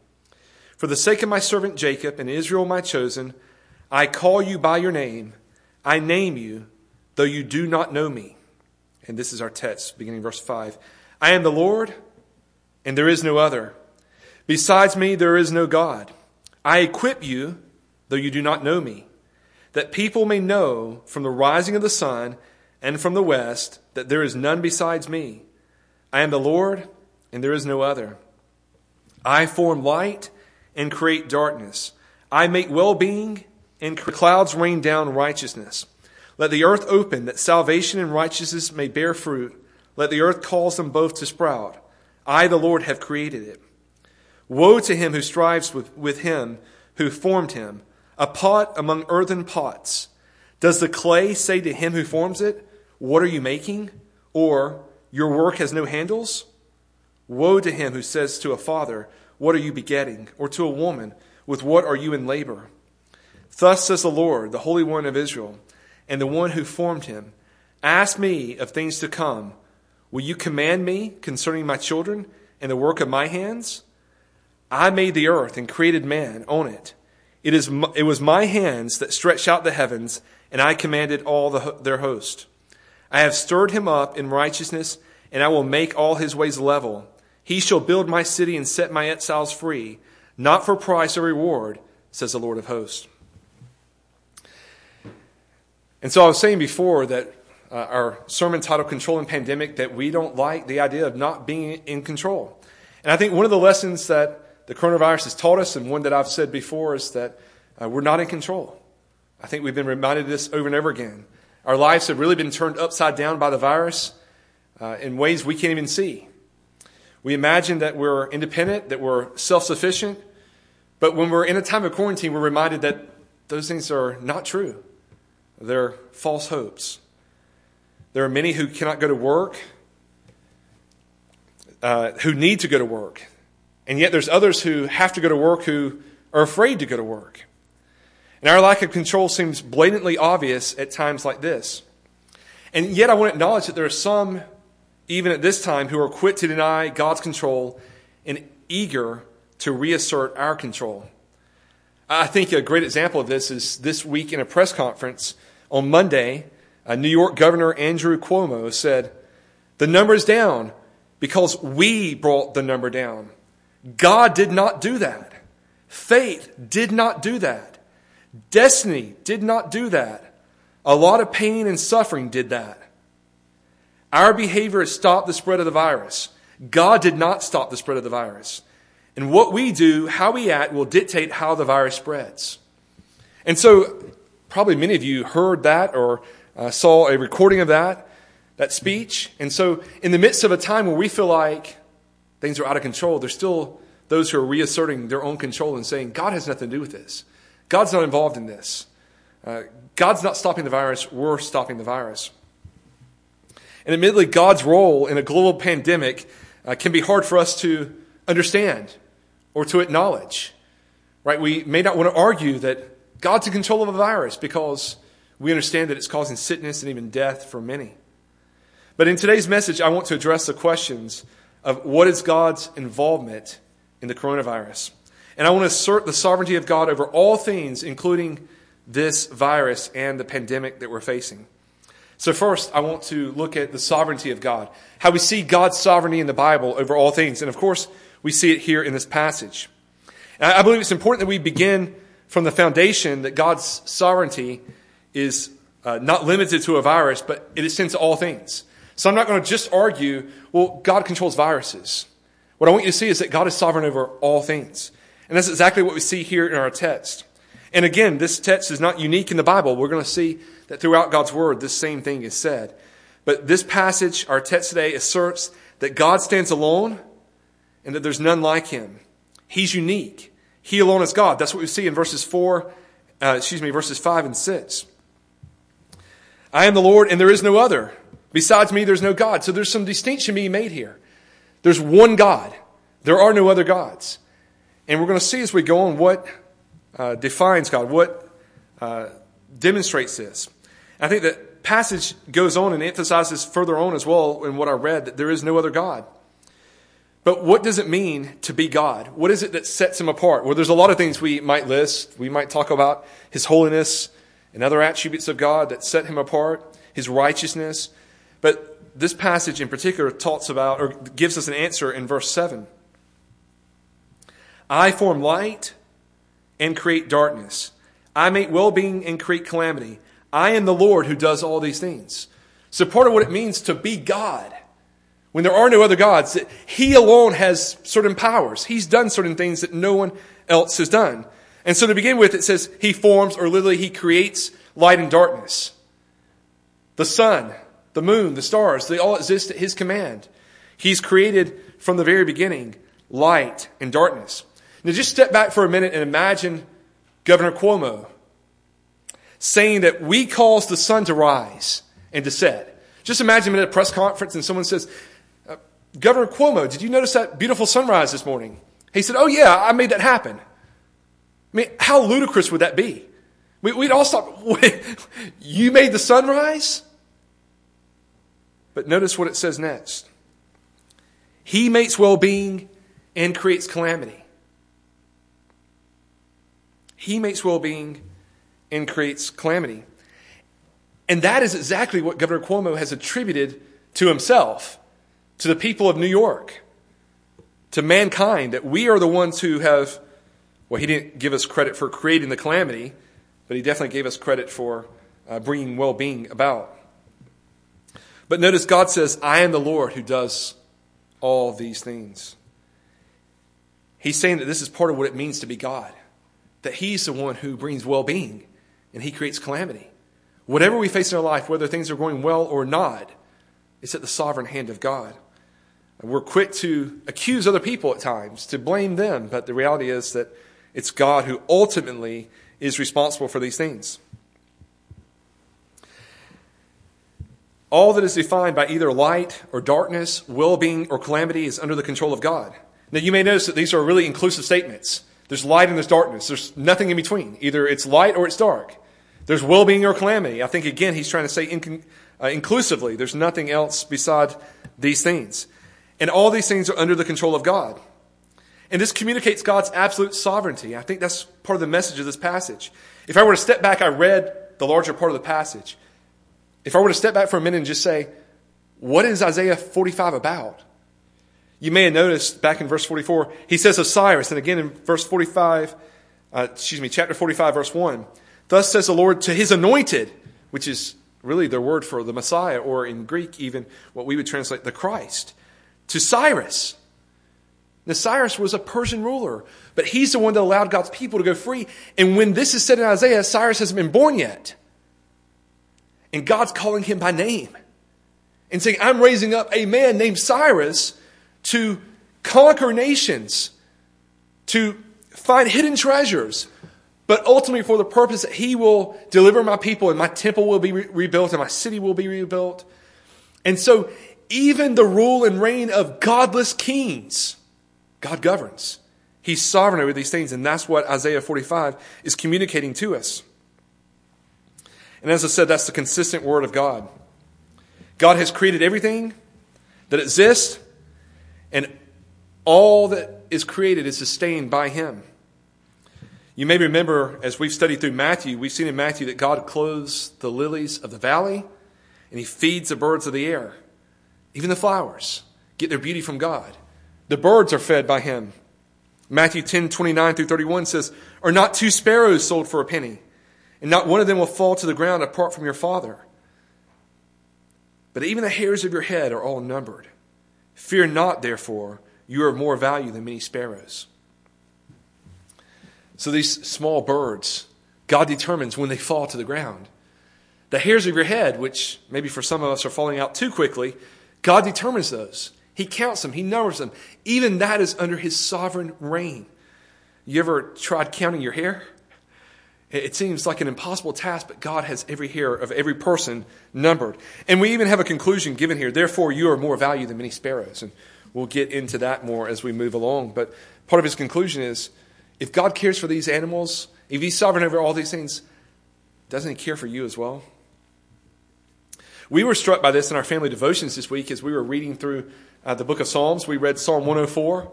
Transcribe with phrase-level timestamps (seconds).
[0.77, 3.35] For the sake of my servant Jacob and Israel my chosen,
[3.91, 5.35] I call you by your name.
[5.85, 6.67] I name you
[7.15, 8.37] though you do not know me.
[9.07, 10.79] And this is our text, beginning verse 5.
[11.21, 11.95] I am the Lord,
[12.85, 13.75] and there is no other.
[14.47, 16.13] Besides me, there is no God.
[16.65, 17.59] I equip you,
[18.09, 19.07] though you do not know me,
[19.73, 22.37] that people may know from the rising of the sun
[22.81, 25.43] and from the west that there is none besides me.
[26.13, 26.89] I am the Lord,
[27.33, 28.19] and there is no other.
[29.25, 30.31] I form light
[30.75, 31.93] and create darkness.
[32.31, 33.45] I make well being,
[33.81, 35.87] and clouds rain down righteousness.
[36.43, 39.65] Let the earth open, that salvation and righteousness may bear fruit.
[39.95, 41.77] Let the earth cause them both to sprout.
[42.27, 43.63] I, the Lord, have created it.
[44.49, 46.59] Woe to him who strives with, with him
[46.97, 47.83] who formed him,
[48.19, 50.09] a pot among earthen pots.
[50.59, 52.69] Does the clay say to him who forms it,
[52.99, 53.93] What are you making?
[54.33, 56.47] Or, Your work has no handles?
[57.29, 59.09] Woe to him who says to a father,
[59.39, 60.29] What are you begetting?
[60.39, 61.15] Or to a woman,
[61.47, 62.69] With what are you in labor?
[63.57, 65.61] Thus says the Lord, the Holy One of Israel
[66.13, 67.33] and the one who formed him.
[67.83, 69.55] Ask me of things to come.
[70.11, 72.27] Will you command me concerning my children
[72.61, 73.85] and the work of my hands?
[74.71, 76.93] I made the earth and created man on it.
[77.43, 80.21] It, is, it was my hands that stretched out the heavens,
[80.51, 82.47] and I commanded all the, their host.
[83.11, 84.99] I have stirred him up in righteousness,
[85.33, 87.09] and I will make all his ways level.
[87.43, 89.99] He shall build my city and set my exiles free,
[90.37, 91.79] not for price or reward,
[92.11, 93.09] says the Lord of hosts.
[96.03, 97.33] And so I was saying before that
[97.71, 101.81] uh, our sermon title, Controlling Pandemic, that we don't like the idea of not being
[101.87, 102.59] in control.
[103.05, 106.03] And I think one of the lessons that the coronavirus has taught us, and one
[106.03, 107.39] that I've said before, is that
[107.81, 108.83] uh, we're not in control.
[109.41, 111.25] I think we've been reminded of this over and over again.
[111.65, 114.13] Our lives have really been turned upside down by the virus
[114.81, 116.29] uh, in ways we can't even see.
[117.23, 120.19] We imagine that we're independent, that we're self sufficient,
[120.99, 123.07] but when we're in a time of quarantine, we're reminded that
[123.47, 124.83] those things are not true.
[125.63, 126.99] They're false hopes.
[128.13, 129.59] There are many who cannot go to work,
[131.83, 133.29] uh, who need to go to work.
[133.87, 136.03] And yet there's others who have to go to work who
[136.33, 137.47] are afraid to go to work.
[138.41, 141.83] And our lack of control seems blatantly obvious at times like this.
[142.75, 144.43] And yet I want to acknowledge that there are some,
[145.09, 147.81] even at this time, who are quick to deny God's control
[148.27, 149.23] and eager
[149.59, 151.09] to reassert our control.
[152.09, 155.35] I think a great example of this is this week in a press conference
[155.73, 156.45] on Monday,
[156.87, 159.11] uh, New York Governor Andrew Cuomo said,
[159.79, 160.73] The number is down
[161.19, 163.31] because we brought the number down.
[163.97, 165.33] God did not do that.
[165.89, 167.79] Faith did not do that.
[168.51, 170.35] Destiny did not do that.
[170.85, 172.79] A lot of pain and suffering did that.
[174.13, 176.29] Our behavior has stopped the spread of the virus.
[176.71, 178.63] God did not stop the spread of the virus.
[179.17, 182.59] And what we do, how we act, will dictate how the virus spreads.
[183.45, 184.05] And so
[184.53, 186.21] probably many of you heard that or
[186.57, 188.07] uh, saw a recording of that,
[188.59, 189.33] that speech.
[189.41, 191.79] And so, in the midst of a time where we feel like
[192.41, 195.87] things are out of control, there's still those who are reasserting their own control and
[195.87, 197.25] saying, God has nothing to do with this.
[197.71, 198.89] God's not involved in this.
[199.43, 199.63] Uh,
[199.97, 202.31] God's not stopping the virus, we're stopping the virus.
[203.87, 206.29] And admittedly, God's role in a global pandemic
[206.67, 207.97] uh, can be hard for us to
[208.29, 208.97] understand
[209.55, 210.53] or to acknowledge.
[211.25, 211.41] Right?
[211.41, 212.92] We may not want to argue that
[213.23, 214.97] God's in control of a virus because
[215.39, 217.95] we understand that it's causing sickness and even death for many.
[218.97, 221.25] But in today's message, I want to address the questions
[221.65, 223.61] of what is God's involvement
[224.01, 224.91] in the coronavirus.
[225.37, 228.47] And I want to assert the sovereignty of God over all things, including
[228.87, 231.47] this virus and the pandemic that we're facing.
[232.19, 235.79] So, first, I want to look at the sovereignty of God, how we see God's
[235.79, 237.41] sovereignty in the Bible over all things.
[237.41, 237.87] And of course,
[238.23, 239.69] we see it here in this passage.
[240.39, 241.95] And I believe it's important that we begin
[242.33, 244.63] from the foundation that God's sovereignty
[245.13, 245.51] is
[245.85, 248.65] uh, not limited to a virus, but it extends to all things.
[248.97, 252.07] So, I'm not going to just argue, well, God controls viruses.
[252.57, 254.93] What I want you to see is that God is sovereign over all things.
[255.29, 257.25] And that's exactly what we see here in our text.
[257.71, 259.77] And again, this text is not unique in the Bible.
[259.77, 262.75] We're going to see that throughout God's Word, this same thing is said.
[263.27, 266.99] But this passage, our text today, asserts that God stands alone
[267.85, 269.01] and that there's none like him.
[269.49, 270.32] He's unique.
[270.63, 271.39] He alone is God.
[271.39, 272.73] That's what we see in verses 4,
[273.21, 274.87] uh, excuse me, verses 5 and 6.
[276.53, 277.93] I am the Lord and there is no other.
[278.33, 279.45] Besides me, there's no God.
[279.45, 280.99] So there's some distinction being made here.
[281.63, 282.55] There's one God.
[283.03, 284.19] There are no other gods.
[284.89, 286.27] And we're going to see as we go on what
[286.97, 288.29] uh, defines God, what
[288.81, 289.09] uh,
[289.59, 290.49] demonstrates this.
[291.01, 294.73] I think that passage goes on and emphasizes further on as well in what I
[294.73, 296.05] read that there is no other God.
[297.25, 299.09] But what does it mean to be God?
[299.09, 300.45] What is it that sets him apart?
[300.45, 302.19] Well, there's a lot of things we might list.
[302.19, 304.09] We might talk about his holiness
[304.53, 307.91] and other attributes of God that set him apart, his righteousness.
[308.41, 312.67] But this passage in particular talks about or gives us an answer in verse 7.
[314.69, 315.75] I form light
[316.59, 317.73] and create darkness.
[318.17, 320.01] I make well being and create calamity.
[320.33, 322.27] I am the Lord who does all these things.
[322.71, 324.53] So, part of what it means to be God,
[325.33, 328.65] when there are no other gods, that He alone has certain powers.
[328.65, 330.13] He's done certain things that no one
[330.49, 331.27] else has done.
[331.65, 335.11] And so, to begin with, it says He forms, or literally, He creates light and
[335.11, 335.73] darkness.
[336.97, 337.53] The sun,
[337.95, 340.29] the moon, the stars, they all exist at His command.
[340.77, 342.77] He's created from the very beginning
[343.09, 344.45] light and darkness.
[344.85, 346.67] Now, just step back for a minute and imagine
[347.25, 348.07] Governor Cuomo
[349.39, 352.83] saying that we cause the sun to rise and to set.
[353.03, 354.89] Just imagine at a press conference and someone says,
[355.99, 358.61] Governor Cuomo, did you notice that beautiful sunrise this morning?
[358.95, 360.39] He said, Oh, yeah, I made that happen.
[360.39, 363.05] I mean, how ludicrous would that be?
[363.61, 364.43] We'd all stop.
[365.41, 366.83] you made the sunrise?
[368.75, 370.09] But notice what it says next.
[371.45, 372.69] He makes well being
[373.15, 374.25] and creates calamity.
[376.97, 378.03] He makes well being
[378.71, 379.85] and creates calamity.
[381.09, 383.61] And that is exactly what Governor Cuomo has attributed
[383.95, 384.79] to himself,
[385.43, 386.63] to the people of New York,
[387.73, 389.99] to mankind, that we are the ones who have,
[390.69, 392.93] well, he didn't give us credit for creating the calamity,
[393.49, 394.87] but he definitely gave us credit for
[395.29, 396.77] uh, bringing well being about.
[398.29, 400.55] But notice God says, I am the Lord who does
[401.21, 402.37] all these things.
[403.99, 405.93] He's saying that this is part of what it means to be God
[406.63, 408.47] that He's the one who brings well being
[408.95, 409.89] and He creates calamity.
[410.47, 413.11] Whatever we face in our life, whether things are going well or not,
[413.81, 415.15] it's at the sovereign hand of God.
[416.01, 420.13] We're quick to accuse other people at times, to blame them, but the reality is
[420.15, 420.29] that
[420.75, 423.99] it's God who ultimately is responsible for these things.
[427.71, 431.75] All that is defined by either light or darkness, well being or calamity is under
[431.75, 432.55] the control of God.
[432.91, 435.05] Now, you may notice that these are really inclusive statements.
[435.29, 436.29] There's light and there's darkness.
[436.29, 437.39] There's nothing in between.
[437.41, 438.77] Either it's light or it's dark.
[439.25, 440.43] There's well being or calamity.
[440.43, 441.49] I think, again, he's trying to say
[442.23, 442.97] uh, inclusively.
[442.97, 444.35] There's nothing else beside
[444.79, 445.47] these things.
[446.03, 447.79] And all these things are under the control of God.
[448.73, 450.77] And this communicates God's absolute sovereignty.
[450.77, 452.73] I think that's part of the message of this passage.
[453.07, 455.79] If I were to step back, I read the larger part of the passage.
[456.65, 458.09] If I were to step back for a minute and just say,
[458.81, 460.61] what is Isaiah 45 about?
[461.61, 464.71] You may have noticed back in verse 44, he says of Cyrus, and again in
[464.71, 465.77] verse 45,
[466.33, 468.05] uh, excuse me, chapter 45, verse 1,
[468.49, 470.11] Thus says the Lord to his anointed,
[470.51, 474.27] which is really their word for the Messiah, or in Greek, even what we would
[474.27, 475.35] translate the Christ,
[475.89, 476.77] to Cyrus.
[477.85, 481.25] Now, Cyrus was a Persian ruler, but he's the one that allowed God's people to
[481.25, 481.67] go free.
[481.99, 484.55] And when this is said in Isaiah, Cyrus hasn't been born yet.
[486.13, 487.57] And God's calling him by name
[488.51, 490.99] and saying, I'm raising up a man named Cyrus
[491.45, 491.81] to
[492.23, 493.51] conquer nations,
[494.47, 496.47] to find hidden treasures,
[497.07, 500.59] but ultimately for the purpose that he will deliver my people and my temple will
[500.59, 502.65] be re- rebuilt and my city will be rebuilt.
[503.45, 503.91] And so,
[504.33, 507.37] even the rule and reign of godless kings,
[508.01, 508.79] God governs.
[509.21, 513.23] He's sovereign over these things, and that's what Isaiah 45 is communicating to us.
[515.03, 516.89] And as I said, that's the consistent word of God.
[517.99, 519.15] God has created everything
[519.91, 520.59] that exists,
[521.53, 521.71] and
[522.45, 525.03] all that is created is sustained by Him.
[526.35, 530.11] You may remember, as we've studied through Matthew, we've seen in Matthew that God clothes
[530.21, 531.45] the lilies of the valley
[532.11, 533.55] and He feeds the birds of the air.
[534.35, 535.23] Even the flowers
[535.59, 536.57] get their beauty from God.
[537.09, 538.33] The birds are fed by Him.
[539.11, 542.99] Matthew 10 29 through 31 says, Are not two sparrows sold for a penny?
[543.61, 545.99] And not one of them will fall to the ground apart from your Father.
[547.93, 549.89] But even the hairs of your head are all numbered.
[550.55, 553.87] Fear not, therefore, you are of more value than many sparrows.
[555.97, 557.47] So these small birds,
[557.87, 559.69] God determines when they fall to the ground.
[560.51, 563.31] The hairs of your head, which maybe for some of us are falling out too
[563.31, 563.75] quickly,
[564.23, 565.33] God determines those.
[565.55, 566.73] He counts them, He numbers them.
[567.05, 569.27] Even that is under His sovereign reign.
[570.07, 571.65] You ever tried counting your hair?
[572.71, 576.97] It seems like an impossible task, but God has every hair of every person numbered.
[577.29, 578.73] And we even have a conclusion given here.
[578.73, 580.63] Therefore, you are more valuable than many sparrows.
[580.63, 580.73] And
[581.13, 583.13] we'll get into that more as we move along.
[583.13, 583.35] But
[583.67, 584.71] part of his conclusion is
[585.21, 588.23] if God cares for these animals, if He's sovereign over all these things,
[589.09, 590.23] doesn't He care for you as well?
[592.13, 594.75] We were struck by this in our family devotions this week as we were reading
[594.75, 595.11] through
[595.47, 596.29] uh, the book of Psalms.
[596.29, 597.51] We read Psalm 104.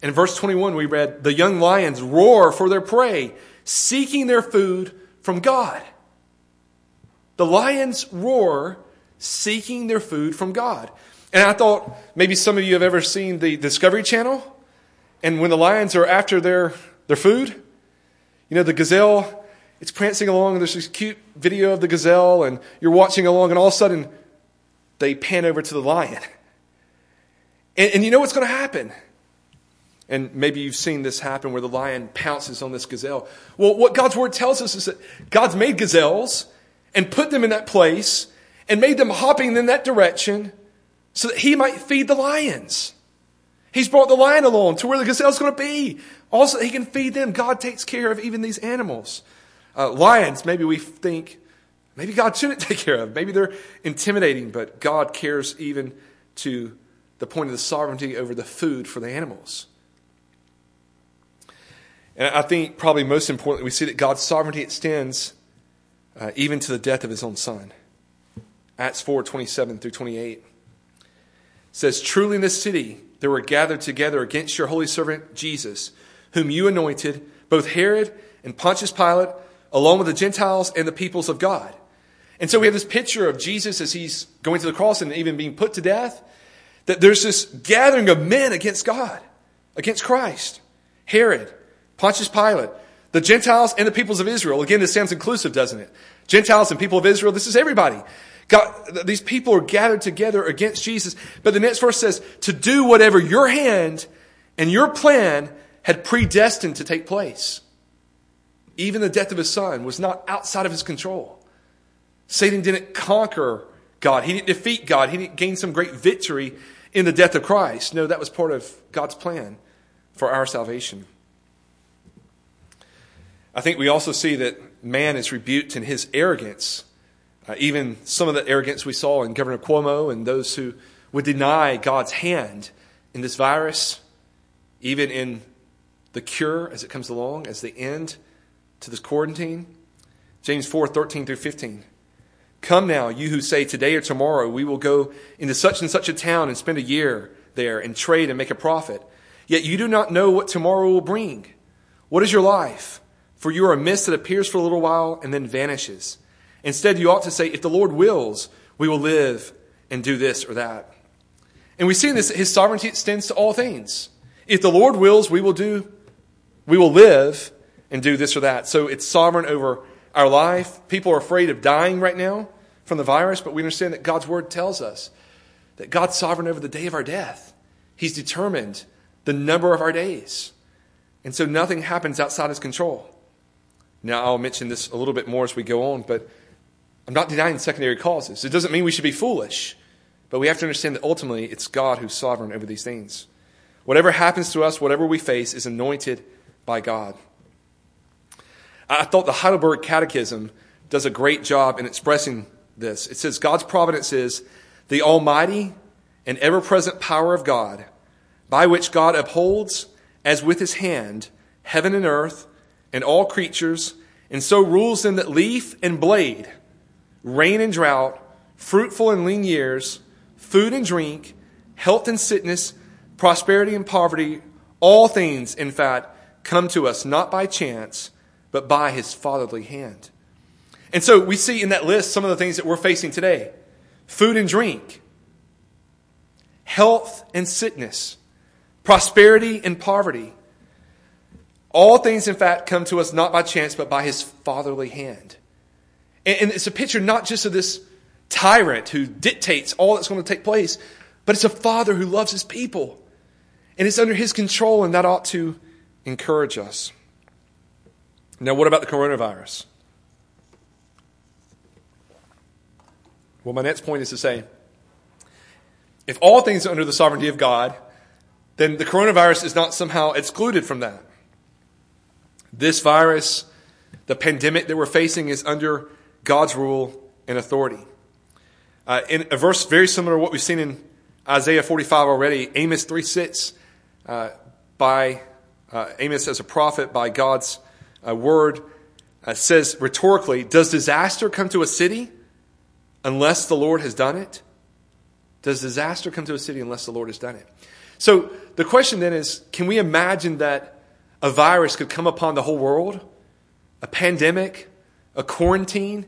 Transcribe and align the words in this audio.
And 0.00 0.08
in 0.08 0.14
verse 0.14 0.34
21, 0.34 0.74
we 0.76 0.86
read, 0.86 1.24
The 1.24 1.34
young 1.34 1.60
lions 1.60 2.00
roar 2.00 2.50
for 2.50 2.70
their 2.70 2.80
prey, 2.80 3.34
seeking 3.64 4.26
their 4.26 4.40
food 4.40 4.98
from 5.20 5.40
God. 5.40 5.82
The 7.36 7.44
lions 7.44 8.10
roar, 8.10 8.78
seeking 9.18 9.88
their 9.88 10.00
food 10.00 10.34
from 10.34 10.54
God. 10.54 10.90
And 11.30 11.42
I 11.42 11.52
thought 11.52 11.94
maybe 12.16 12.34
some 12.34 12.56
of 12.56 12.64
you 12.64 12.72
have 12.72 12.82
ever 12.82 13.02
seen 13.02 13.40
the 13.40 13.58
Discovery 13.58 14.02
Channel. 14.02 14.42
And 15.22 15.38
when 15.38 15.50
the 15.50 15.58
lions 15.58 15.94
are 15.94 16.06
after 16.06 16.40
their 16.40 16.72
their 17.08 17.16
food. 17.16 17.50
You 18.48 18.54
know, 18.54 18.62
the 18.62 18.72
gazelle, 18.72 19.37
it's 19.80 19.90
prancing 19.90 20.28
along, 20.28 20.54
and 20.54 20.60
there's 20.60 20.74
this 20.74 20.88
cute 20.88 21.18
video 21.36 21.72
of 21.72 21.80
the 21.80 21.88
gazelle, 21.88 22.44
and 22.44 22.58
you're 22.80 22.90
watching 22.90 23.26
along, 23.26 23.50
and 23.50 23.58
all 23.58 23.68
of 23.68 23.72
a 23.72 23.76
sudden, 23.76 24.08
they 24.98 25.14
pan 25.14 25.44
over 25.44 25.62
to 25.62 25.74
the 25.74 25.82
lion. 25.82 26.22
And, 27.76 27.94
and 27.94 28.04
you 28.04 28.10
know 28.10 28.20
what's 28.20 28.32
going 28.32 28.46
to 28.46 28.52
happen? 28.52 28.92
And 30.08 30.34
maybe 30.34 30.60
you've 30.60 30.74
seen 30.74 31.02
this 31.02 31.20
happen 31.20 31.52
where 31.52 31.60
the 31.60 31.68
lion 31.68 32.08
pounces 32.14 32.62
on 32.62 32.72
this 32.72 32.86
gazelle. 32.86 33.28
Well, 33.56 33.76
what 33.76 33.94
God's 33.94 34.16
word 34.16 34.32
tells 34.32 34.62
us 34.62 34.74
is 34.74 34.86
that 34.86 34.98
God's 35.30 35.54
made 35.54 35.76
gazelles 35.76 36.46
and 36.94 37.10
put 37.10 37.30
them 37.30 37.44
in 37.44 37.50
that 37.50 37.66
place 37.66 38.26
and 38.68 38.80
made 38.80 38.96
them 38.96 39.10
hopping 39.10 39.56
in 39.56 39.66
that 39.66 39.84
direction 39.84 40.52
so 41.12 41.28
that 41.28 41.38
he 41.38 41.54
might 41.54 41.74
feed 41.74 42.08
the 42.08 42.14
lions. 42.14 42.94
He's 43.70 43.88
brought 43.88 44.08
the 44.08 44.14
lion 44.14 44.44
along 44.44 44.76
to 44.76 44.86
where 44.86 44.98
the 44.98 45.04
gazelle's 45.04 45.38
going 45.38 45.52
to 45.52 45.58
be. 45.58 45.98
Also, 46.30 46.58
he 46.58 46.70
can 46.70 46.86
feed 46.86 47.12
them. 47.12 47.32
God 47.32 47.60
takes 47.60 47.84
care 47.84 48.10
of 48.10 48.18
even 48.18 48.40
these 48.40 48.58
animals. 48.58 49.22
Uh, 49.78 49.92
lions, 49.92 50.44
maybe 50.44 50.64
we 50.64 50.76
think, 50.76 51.38
maybe 51.94 52.12
God 52.12 52.36
shouldn't 52.36 52.60
take 52.68 52.78
care 52.78 52.96
of. 52.96 53.14
Maybe 53.14 53.30
they're 53.32 53.52
intimidating, 53.84 54.50
but 54.50 54.80
God 54.80 55.14
cares 55.14 55.54
even 55.58 55.94
to 56.36 56.76
the 57.20 57.26
point 57.26 57.46
of 57.46 57.52
the 57.52 57.58
sovereignty 57.58 58.16
over 58.16 58.34
the 58.34 58.44
food 58.44 58.88
for 58.88 58.98
the 58.98 59.08
animals. 59.08 59.66
And 62.16 62.34
I 62.34 62.42
think 62.42 62.76
probably 62.76 63.04
most 63.04 63.30
importantly, 63.30 63.64
we 63.64 63.70
see 63.70 63.84
that 63.84 63.96
God's 63.96 64.20
sovereignty 64.20 64.60
extends 64.60 65.34
uh, 66.18 66.32
even 66.34 66.58
to 66.58 66.72
the 66.72 66.78
death 66.78 67.04
of 67.04 67.10
his 67.10 67.22
own 67.22 67.36
son. 67.36 67.72
Acts 68.76 69.00
4 69.00 69.22
27 69.22 69.78
through 69.78 69.90
28 69.92 70.44
says, 71.70 72.00
Truly 72.00 72.36
in 72.36 72.42
this 72.42 72.60
city 72.60 73.00
there 73.20 73.30
were 73.30 73.40
gathered 73.40 73.80
together 73.80 74.22
against 74.22 74.58
your 74.58 74.66
holy 74.66 74.86
servant 74.86 75.34
Jesus 75.34 75.92
whom 76.32 76.50
you 76.50 76.68
anointed, 76.68 77.28
both 77.48 77.68
Herod 77.68 78.12
and 78.44 78.56
Pontius 78.56 78.92
Pilate, 78.92 79.30
along 79.72 79.98
with 79.98 80.06
the 80.06 80.12
Gentiles 80.12 80.72
and 80.74 80.86
the 80.86 80.92
peoples 80.92 81.28
of 81.28 81.38
God. 81.38 81.74
And 82.40 82.50
so 82.50 82.60
we 82.60 82.66
have 82.66 82.74
this 82.74 82.84
picture 82.84 83.28
of 83.28 83.38
Jesus 83.38 83.80
as 83.80 83.92
he's 83.92 84.24
going 84.42 84.60
to 84.60 84.66
the 84.66 84.72
cross 84.72 85.02
and 85.02 85.12
even 85.12 85.36
being 85.36 85.56
put 85.56 85.74
to 85.74 85.80
death, 85.80 86.22
that 86.86 87.00
there's 87.00 87.22
this 87.22 87.44
gathering 87.44 88.08
of 88.08 88.20
men 88.20 88.52
against 88.52 88.84
God, 88.84 89.20
against 89.76 90.04
Christ. 90.04 90.60
Herod, 91.04 91.52
Pontius 91.96 92.28
Pilate, 92.28 92.70
the 93.12 93.20
Gentiles 93.20 93.74
and 93.76 93.86
the 93.86 93.92
peoples 93.92 94.20
of 94.20 94.28
Israel. 94.28 94.62
Again, 94.62 94.80
this 94.80 94.92
sounds 94.92 95.12
inclusive, 95.12 95.52
doesn't 95.52 95.80
it? 95.80 95.90
Gentiles 96.26 96.70
and 96.70 96.78
people 96.78 96.98
of 96.98 97.06
Israel, 97.06 97.32
this 97.32 97.46
is 97.46 97.56
everybody. 97.56 98.00
God, 98.48 99.06
these 99.06 99.20
people 99.20 99.54
are 99.54 99.60
gathered 99.60 100.00
together 100.00 100.44
against 100.44 100.82
Jesus. 100.82 101.16
But 101.42 101.54
the 101.54 101.60
next 101.60 101.80
verse 101.80 101.98
says, 101.98 102.22
to 102.42 102.52
do 102.52 102.84
whatever 102.84 103.18
your 103.18 103.48
hand 103.48 104.06
and 104.56 104.70
your 104.70 104.88
plan 104.88 105.50
had 105.82 106.04
predestined 106.04 106.76
to 106.76 106.84
take 106.84 107.06
place. 107.06 107.60
Even 108.78 109.00
the 109.00 109.10
death 109.10 109.32
of 109.32 109.38
his 109.38 109.50
son 109.50 109.84
was 109.84 110.00
not 110.00 110.24
outside 110.28 110.64
of 110.64 110.72
his 110.72 110.84
control. 110.84 111.44
Satan 112.28 112.62
didn't 112.62 112.94
conquer 112.94 113.66
God. 114.00 114.22
He 114.22 114.32
didn't 114.32 114.46
defeat 114.46 114.86
God. 114.86 115.10
He 115.10 115.16
didn't 115.16 115.36
gain 115.36 115.56
some 115.56 115.72
great 115.72 115.92
victory 115.92 116.54
in 116.92 117.04
the 117.04 117.12
death 117.12 117.34
of 117.34 117.42
Christ. 117.42 117.92
No, 117.92 118.06
that 118.06 118.20
was 118.20 118.30
part 118.30 118.52
of 118.52 118.72
God's 118.92 119.16
plan 119.16 119.58
for 120.12 120.30
our 120.30 120.46
salvation. 120.46 121.06
I 123.52 123.60
think 123.60 123.78
we 123.78 123.88
also 123.88 124.12
see 124.12 124.36
that 124.36 124.84
man 124.84 125.16
is 125.16 125.32
rebuked 125.32 125.74
in 125.74 125.82
his 125.82 126.08
arrogance. 126.14 126.84
Uh, 127.48 127.56
even 127.58 127.96
some 128.04 128.28
of 128.28 128.34
the 128.34 128.46
arrogance 128.46 128.86
we 128.86 128.92
saw 128.92 129.24
in 129.24 129.34
Governor 129.34 129.58
Cuomo 129.58 130.12
and 130.12 130.24
those 130.24 130.54
who 130.54 130.74
would 131.10 131.24
deny 131.24 131.76
God's 131.76 132.12
hand 132.12 132.70
in 133.12 133.22
this 133.22 133.34
virus, 133.34 134.00
even 134.80 135.10
in 135.10 135.42
the 136.12 136.20
cure 136.20 136.70
as 136.70 136.84
it 136.84 136.90
comes 136.90 137.08
along, 137.08 137.48
as 137.48 137.60
the 137.60 137.76
end 137.76 138.16
to 138.80 138.90
this 138.90 139.00
quarantine. 139.00 139.66
James 140.42 140.66
4 140.66 140.88
13 140.88 141.26
through 141.26 141.36
15. 141.36 141.84
Come 142.60 142.86
now, 142.86 143.08
you 143.08 143.28
who 143.28 143.40
say 143.40 143.64
today 143.64 143.94
or 143.94 144.00
tomorrow 144.00 144.48
we 144.48 144.64
will 144.64 144.78
go 144.78 145.12
into 145.38 145.54
such 145.54 145.80
and 145.80 145.90
such 145.90 146.08
a 146.08 146.12
town 146.12 146.48
and 146.48 146.56
spend 146.56 146.78
a 146.78 146.82
year 146.82 147.30
there 147.54 147.78
and 147.78 147.94
trade 147.94 148.30
and 148.30 148.38
make 148.38 148.50
a 148.50 148.54
profit. 148.54 149.02
Yet 149.46 149.64
you 149.64 149.76
do 149.76 149.88
not 149.88 150.12
know 150.12 150.30
what 150.30 150.48
tomorrow 150.48 150.90
will 150.90 151.00
bring. 151.00 151.46
What 152.08 152.22
is 152.22 152.32
your 152.32 152.42
life? 152.42 153.00
For 153.36 153.50
you 153.50 153.64
are 153.66 153.72
a 153.72 153.76
mist 153.76 154.06
that 154.06 154.14
appears 154.14 154.48
for 154.48 154.58
a 154.58 154.62
little 154.62 154.80
while 154.80 155.20
and 155.22 155.32
then 155.32 155.46
vanishes. 155.46 156.18
Instead, 156.64 156.98
you 156.98 157.10
ought 157.10 157.22
to 157.22 157.30
say, 157.30 157.46
if 157.46 157.62
the 157.62 157.70
Lord 157.70 157.92
wills, 157.92 158.48
we 158.78 158.88
will 158.88 158.98
live 158.98 159.52
and 159.90 160.02
do 160.02 160.16
this 160.16 160.44
or 160.44 160.54
that. 160.54 160.92
And 161.78 161.86
we 161.86 161.94
see 161.94 162.08
in 162.08 162.16
this, 162.16 162.30
his 162.30 162.52
sovereignty 162.52 162.88
extends 162.88 163.28
to 163.28 163.34
all 163.34 163.52
things. 163.52 164.08
If 164.46 164.60
the 164.60 164.70
Lord 164.70 164.96
wills, 164.96 165.30
we 165.30 165.40
will 165.40 165.52
do 165.52 165.92
we 166.66 166.76
will 166.76 166.92
live 166.92 167.50
and 167.90 168.02
do 168.02 168.16
this 168.16 168.36
or 168.36 168.40
that. 168.40 168.66
So 168.66 168.86
it's 168.86 169.06
sovereign 169.06 169.46
over 169.46 169.80
our 170.14 170.28
life. 170.28 170.80
People 170.88 171.12
are 171.12 171.18
afraid 171.18 171.50
of 171.50 171.60
dying 171.60 172.00
right 172.00 172.16
now 172.16 172.48
from 172.84 172.98
the 172.98 173.04
virus, 173.04 173.40
but 173.40 173.54
we 173.54 173.62
understand 173.62 173.94
that 173.94 174.02
God's 174.02 174.26
word 174.26 174.50
tells 174.50 174.80
us 174.80 175.10
that 175.76 175.90
God's 175.90 176.16
sovereign 176.16 176.48
over 176.48 176.60
the 176.60 176.68
day 176.68 176.86
of 176.86 176.94
our 176.94 177.04
death. 177.04 177.52
He's 177.94 178.14
determined 178.14 178.84
the 179.24 179.32
number 179.32 179.74
of 179.74 179.80
our 179.80 179.92
days. 179.92 180.52
And 181.24 181.34
so 181.34 181.46
nothing 181.46 181.82
happens 181.82 182.18
outside 182.20 182.48
his 182.48 182.58
control. 182.58 183.14
Now, 184.02 184.24
I'll 184.24 184.38
mention 184.38 184.68
this 184.68 184.90
a 184.90 184.96
little 184.96 185.14
bit 185.14 185.28
more 185.28 185.44
as 185.44 185.56
we 185.56 185.62
go 185.62 185.92
on, 185.92 186.02
but 186.02 186.28
I'm 187.06 187.14
not 187.14 187.28
denying 187.28 187.58
secondary 187.58 187.96
causes. 187.96 188.44
It 188.44 188.50
doesn't 188.50 188.72
mean 188.72 188.84
we 188.84 188.92
should 188.92 189.02
be 189.02 189.12
foolish, 189.12 189.76
but 190.30 190.38
we 190.38 190.46
have 190.46 190.58
to 190.58 190.66
understand 190.66 190.96
that 190.96 191.02
ultimately 191.02 191.46
it's 191.46 191.66
God 191.66 191.98
who's 191.98 192.14
sovereign 192.14 192.52
over 192.52 192.66
these 192.66 192.84
things. 192.84 193.26
Whatever 193.84 194.12
happens 194.12 194.52
to 194.52 194.62
us, 194.62 194.80
whatever 194.80 195.06
we 195.06 195.18
face, 195.18 195.54
is 195.54 195.66
anointed 195.66 196.24
by 196.66 196.80
God. 196.80 197.14
I 198.88 199.04
thought 199.04 199.26
the 199.26 199.32
Heidelberg 199.32 199.82
Catechism 199.82 200.50
does 200.88 201.04
a 201.04 201.10
great 201.10 201.44
job 201.44 201.78
in 201.78 201.86
expressing 201.86 202.46
this. 202.76 203.06
It 203.06 203.16
says 203.16 203.38
God's 203.38 203.64
providence 203.64 204.12
is 204.12 204.42
the 204.88 205.02
almighty 205.02 205.74
and 206.26 206.38
ever 206.38 206.60
present 206.60 207.00
power 207.00 207.34
of 207.34 207.44
God, 207.44 207.84
by 208.48 208.66
which 208.66 208.92
God 208.92 209.14
upholds 209.14 209.86
as 210.24 210.42
with 210.42 210.58
his 210.58 210.74
hand 210.74 211.28
heaven 211.62 211.94
and 211.94 212.06
earth 212.06 212.46
and 212.94 213.04
all 213.04 213.26
creatures, 213.26 213.94
and 214.30 214.42
so 214.42 214.60
rules 214.60 215.02
them 215.02 215.16
that 215.16 215.30
leaf 215.30 215.74
and 215.82 216.00
blade, 216.00 216.48
rain 217.22 217.60
and 217.60 217.72
drought, 217.72 218.18
fruitful 218.56 219.10
and 219.10 219.26
lean 219.26 219.44
years, 219.44 220.00
food 220.36 220.72
and 220.72 220.86
drink, 220.86 221.34
health 221.74 222.08
and 222.08 222.18
sickness, 222.18 222.72
prosperity 223.18 223.74
and 223.74 223.84
poverty, 223.84 224.40
all 224.80 225.08
things, 225.08 225.54
in 225.54 225.70
fact, 225.70 226.16
come 226.42 226.68
to 226.68 226.86
us 226.88 227.04
not 227.04 227.30
by 227.30 227.44
chance, 227.44 228.10
but 228.50 228.68
by 228.68 228.90
his 228.90 229.14
fatherly 229.14 229.62
hand. 229.62 230.10
And 230.92 231.02
so 231.02 231.20
we 231.20 231.36
see 231.36 231.62
in 231.62 231.68
that 231.68 231.84
list 231.84 232.12
some 232.12 232.24
of 232.24 232.30
the 232.30 232.36
things 232.36 232.56
that 232.56 232.66
we're 232.66 232.76
facing 232.76 233.10
today 233.10 233.52
food 234.06 234.36
and 234.36 234.48
drink, 234.48 235.02
health 236.64 237.24
and 237.34 237.46
sickness, 237.46 238.16
prosperity 238.84 239.60
and 239.62 239.78
poverty. 239.78 240.32
All 241.70 241.98
things, 241.98 242.26
in 242.26 242.34
fact, 242.34 242.66
come 242.66 242.86
to 242.86 242.98
us 242.98 243.12
not 243.12 243.30
by 243.30 243.42
chance, 243.42 243.74
but 243.74 243.90
by 243.90 244.02
his 244.02 244.22
fatherly 244.22 244.88
hand. 244.88 245.36
And 246.24 246.50
it's 246.50 246.66
a 246.66 246.70
picture 246.70 247.00
not 247.00 247.26
just 247.26 247.44
of 247.44 247.52
this 247.52 247.80
tyrant 248.30 248.88
who 248.88 249.06
dictates 249.06 249.74
all 249.74 249.94
that's 249.94 250.08
going 250.08 250.22
to 250.22 250.26
take 250.26 250.44
place, 250.44 250.78
but 251.26 251.34
it's 251.34 251.44
a 251.44 251.50
father 251.50 251.94
who 251.94 252.06
loves 252.06 252.32
his 252.32 252.44
people. 252.44 252.98
And 253.76 253.86
it's 253.86 253.98
under 253.98 254.14
his 254.14 254.32
control, 254.32 254.84
and 254.84 254.94
that 254.94 255.04
ought 255.04 255.26
to 255.26 255.58
encourage 256.04 256.58
us. 256.58 256.92
Now, 258.40 258.54
what 258.54 258.66
about 258.66 258.80
the 258.80 258.86
coronavirus? 258.86 259.66
Well, 263.44 263.54
my 263.54 263.62
next 263.62 263.84
point 263.84 264.02
is 264.02 264.10
to 264.10 264.16
say 264.16 264.44
if 266.06 266.18
all 266.20 266.40
things 266.40 266.66
are 266.66 266.70
under 266.70 266.84
the 266.84 266.92
sovereignty 266.92 267.28
of 267.28 267.36
God, 267.36 267.74
then 268.56 268.76
the 268.76 268.84
coronavirus 268.84 269.44
is 269.44 269.54
not 269.54 269.74
somehow 269.74 270.12
excluded 270.12 270.64
from 270.64 270.80
that. 270.80 271.02
This 272.52 272.80
virus, 272.80 273.44
the 274.06 274.16
pandemic 274.16 274.68
that 274.68 274.76
we're 274.76 274.86
facing, 274.86 275.28
is 275.28 275.44
under 275.44 275.88
God's 276.24 276.56
rule 276.56 276.92
and 277.26 277.38
authority. 277.38 277.78
Uh, 278.86 279.02
in 279.08 279.26
a 279.30 279.36
verse 279.36 279.66
very 279.66 279.86
similar 279.86 280.16
to 280.16 280.22
what 280.22 280.32
we've 280.32 280.42
seen 280.42 280.58
in 280.58 280.82
Isaiah 281.28 281.62
45 281.62 282.08
already, 282.08 282.50
Amos 282.54 282.84
3 282.84 283.02
6, 283.02 283.52
uh, 284.06 284.30
by 284.78 285.20
uh, 285.70 285.90
Amos 285.98 286.26
as 286.26 286.40
a 286.40 286.44
prophet, 286.44 286.92
by 286.92 287.10
God's 287.10 287.58
uh, 288.06 288.14
word, 288.14 288.60
uh, 289.24 289.34
says 289.34 289.76
rhetorically, 289.80 290.44
Does 290.44 290.70
disaster 290.70 291.28
come 291.28 291.48
to 291.50 291.62
a 291.62 291.66
city 291.66 292.10
unless 293.04 293.46
the 293.46 293.56
Lord 293.56 293.80
has 293.80 293.94
done 293.94 294.16
it? 294.16 294.42
Does 295.42 295.60
disaster 295.60 296.10
come 296.10 296.24
to 296.26 296.34
a 296.34 296.38
city 296.38 296.60
unless 296.60 296.84
the 296.84 296.92
Lord 296.92 297.08
has 297.08 297.18
done 297.18 297.36
it? 297.36 297.46
So 297.98 298.30
the 298.56 298.64
question 298.64 299.00
then 299.00 299.12
is 299.12 299.44
can 299.52 299.66
we 299.66 299.78
imagine 299.78 300.38
that 300.38 300.80
a 301.22 301.30
virus 301.30 301.76
could 301.76 301.88
come 301.88 302.06
upon 302.06 302.34
the 302.34 302.42
whole 302.42 302.58
world? 302.58 303.00
A 303.82 303.86
pandemic? 303.86 304.68
A 305.14 305.24
quarantine 305.24 306.06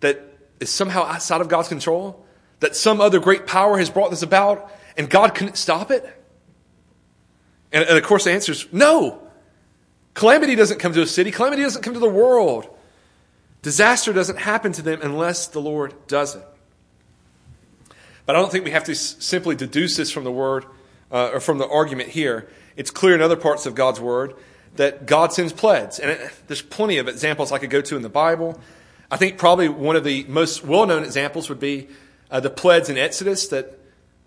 that 0.00 0.22
is 0.60 0.70
somehow 0.70 1.04
outside 1.04 1.40
of 1.40 1.48
God's 1.48 1.68
control? 1.68 2.24
That 2.60 2.76
some 2.76 3.00
other 3.00 3.18
great 3.18 3.46
power 3.46 3.78
has 3.78 3.90
brought 3.90 4.10
this 4.10 4.22
about 4.22 4.70
and 4.96 5.08
God 5.10 5.34
couldn't 5.34 5.56
stop 5.56 5.90
it? 5.90 6.04
And, 7.72 7.84
and 7.84 7.96
of 7.96 8.04
course, 8.04 8.24
the 8.24 8.32
answer 8.32 8.52
is 8.52 8.66
no. 8.72 9.21
Calamity 10.14 10.54
doesn't 10.54 10.78
come 10.78 10.92
to 10.92 11.02
a 11.02 11.06
city, 11.06 11.30
calamity 11.30 11.62
doesn't 11.62 11.82
come 11.82 11.94
to 11.94 12.00
the 12.00 12.08
world. 12.08 12.68
Disaster 13.62 14.12
doesn't 14.12 14.38
happen 14.38 14.72
to 14.72 14.82
them 14.82 15.00
unless 15.02 15.46
the 15.46 15.60
Lord 15.60 15.94
does 16.08 16.34
it. 16.34 16.44
But 18.26 18.36
I 18.36 18.40
don't 18.40 18.50
think 18.50 18.64
we 18.64 18.72
have 18.72 18.84
to 18.84 18.94
simply 18.94 19.54
deduce 19.54 19.96
this 19.96 20.10
from 20.10 20.24
the 20.24 20.32
word 20.32 20.64
uh, 21.10 21.30
or 21.34 21.40
from 21.40 21.58
the 21.58 21.68
argument 21.68 22.10
here. 22.10 22.48
It's 22.76 22.90
clear 22.90 23.14
in 23.14 23.22
other 23.22 23.36
parts 23.36 23.66
of 23.66 23.74
God's 23.74 24.00
word 24.00 24.34
that 24.76 25.06
God 25.06 25.32
sends 25.32 25.52
plagues. 25.52 25.98
And 25.98 26.10
it, 26.10 26.32
there's 26.46 26.62
plenty 26.62 26.98
of 26.98 27.08
examples 27.08 27.52
I 27.52 27.58
could 27.58 27.70
go 27.70 27.80
to 27.82 27.96
in 27.96 28.02
the 28.02 28.08
Bible. 28.08 28.60
I 29.10 29.16
think 29.16 29.38
probably 29.38 29.68
one 29.68 29.96
of 29.96 30.04
the 30.04 30.24
most 30.24 30.64
well 30.64 30.86
known 30.86 31.04
examples 31.04 31.48
would 31.48 31.60
be 31.60 31.88
uh, 32.30 32.40
the 32.40 32.50
plagues 32.50 32.88
in 32.88 32.96
Exodus 32.96 33.48
that 33.48 33.78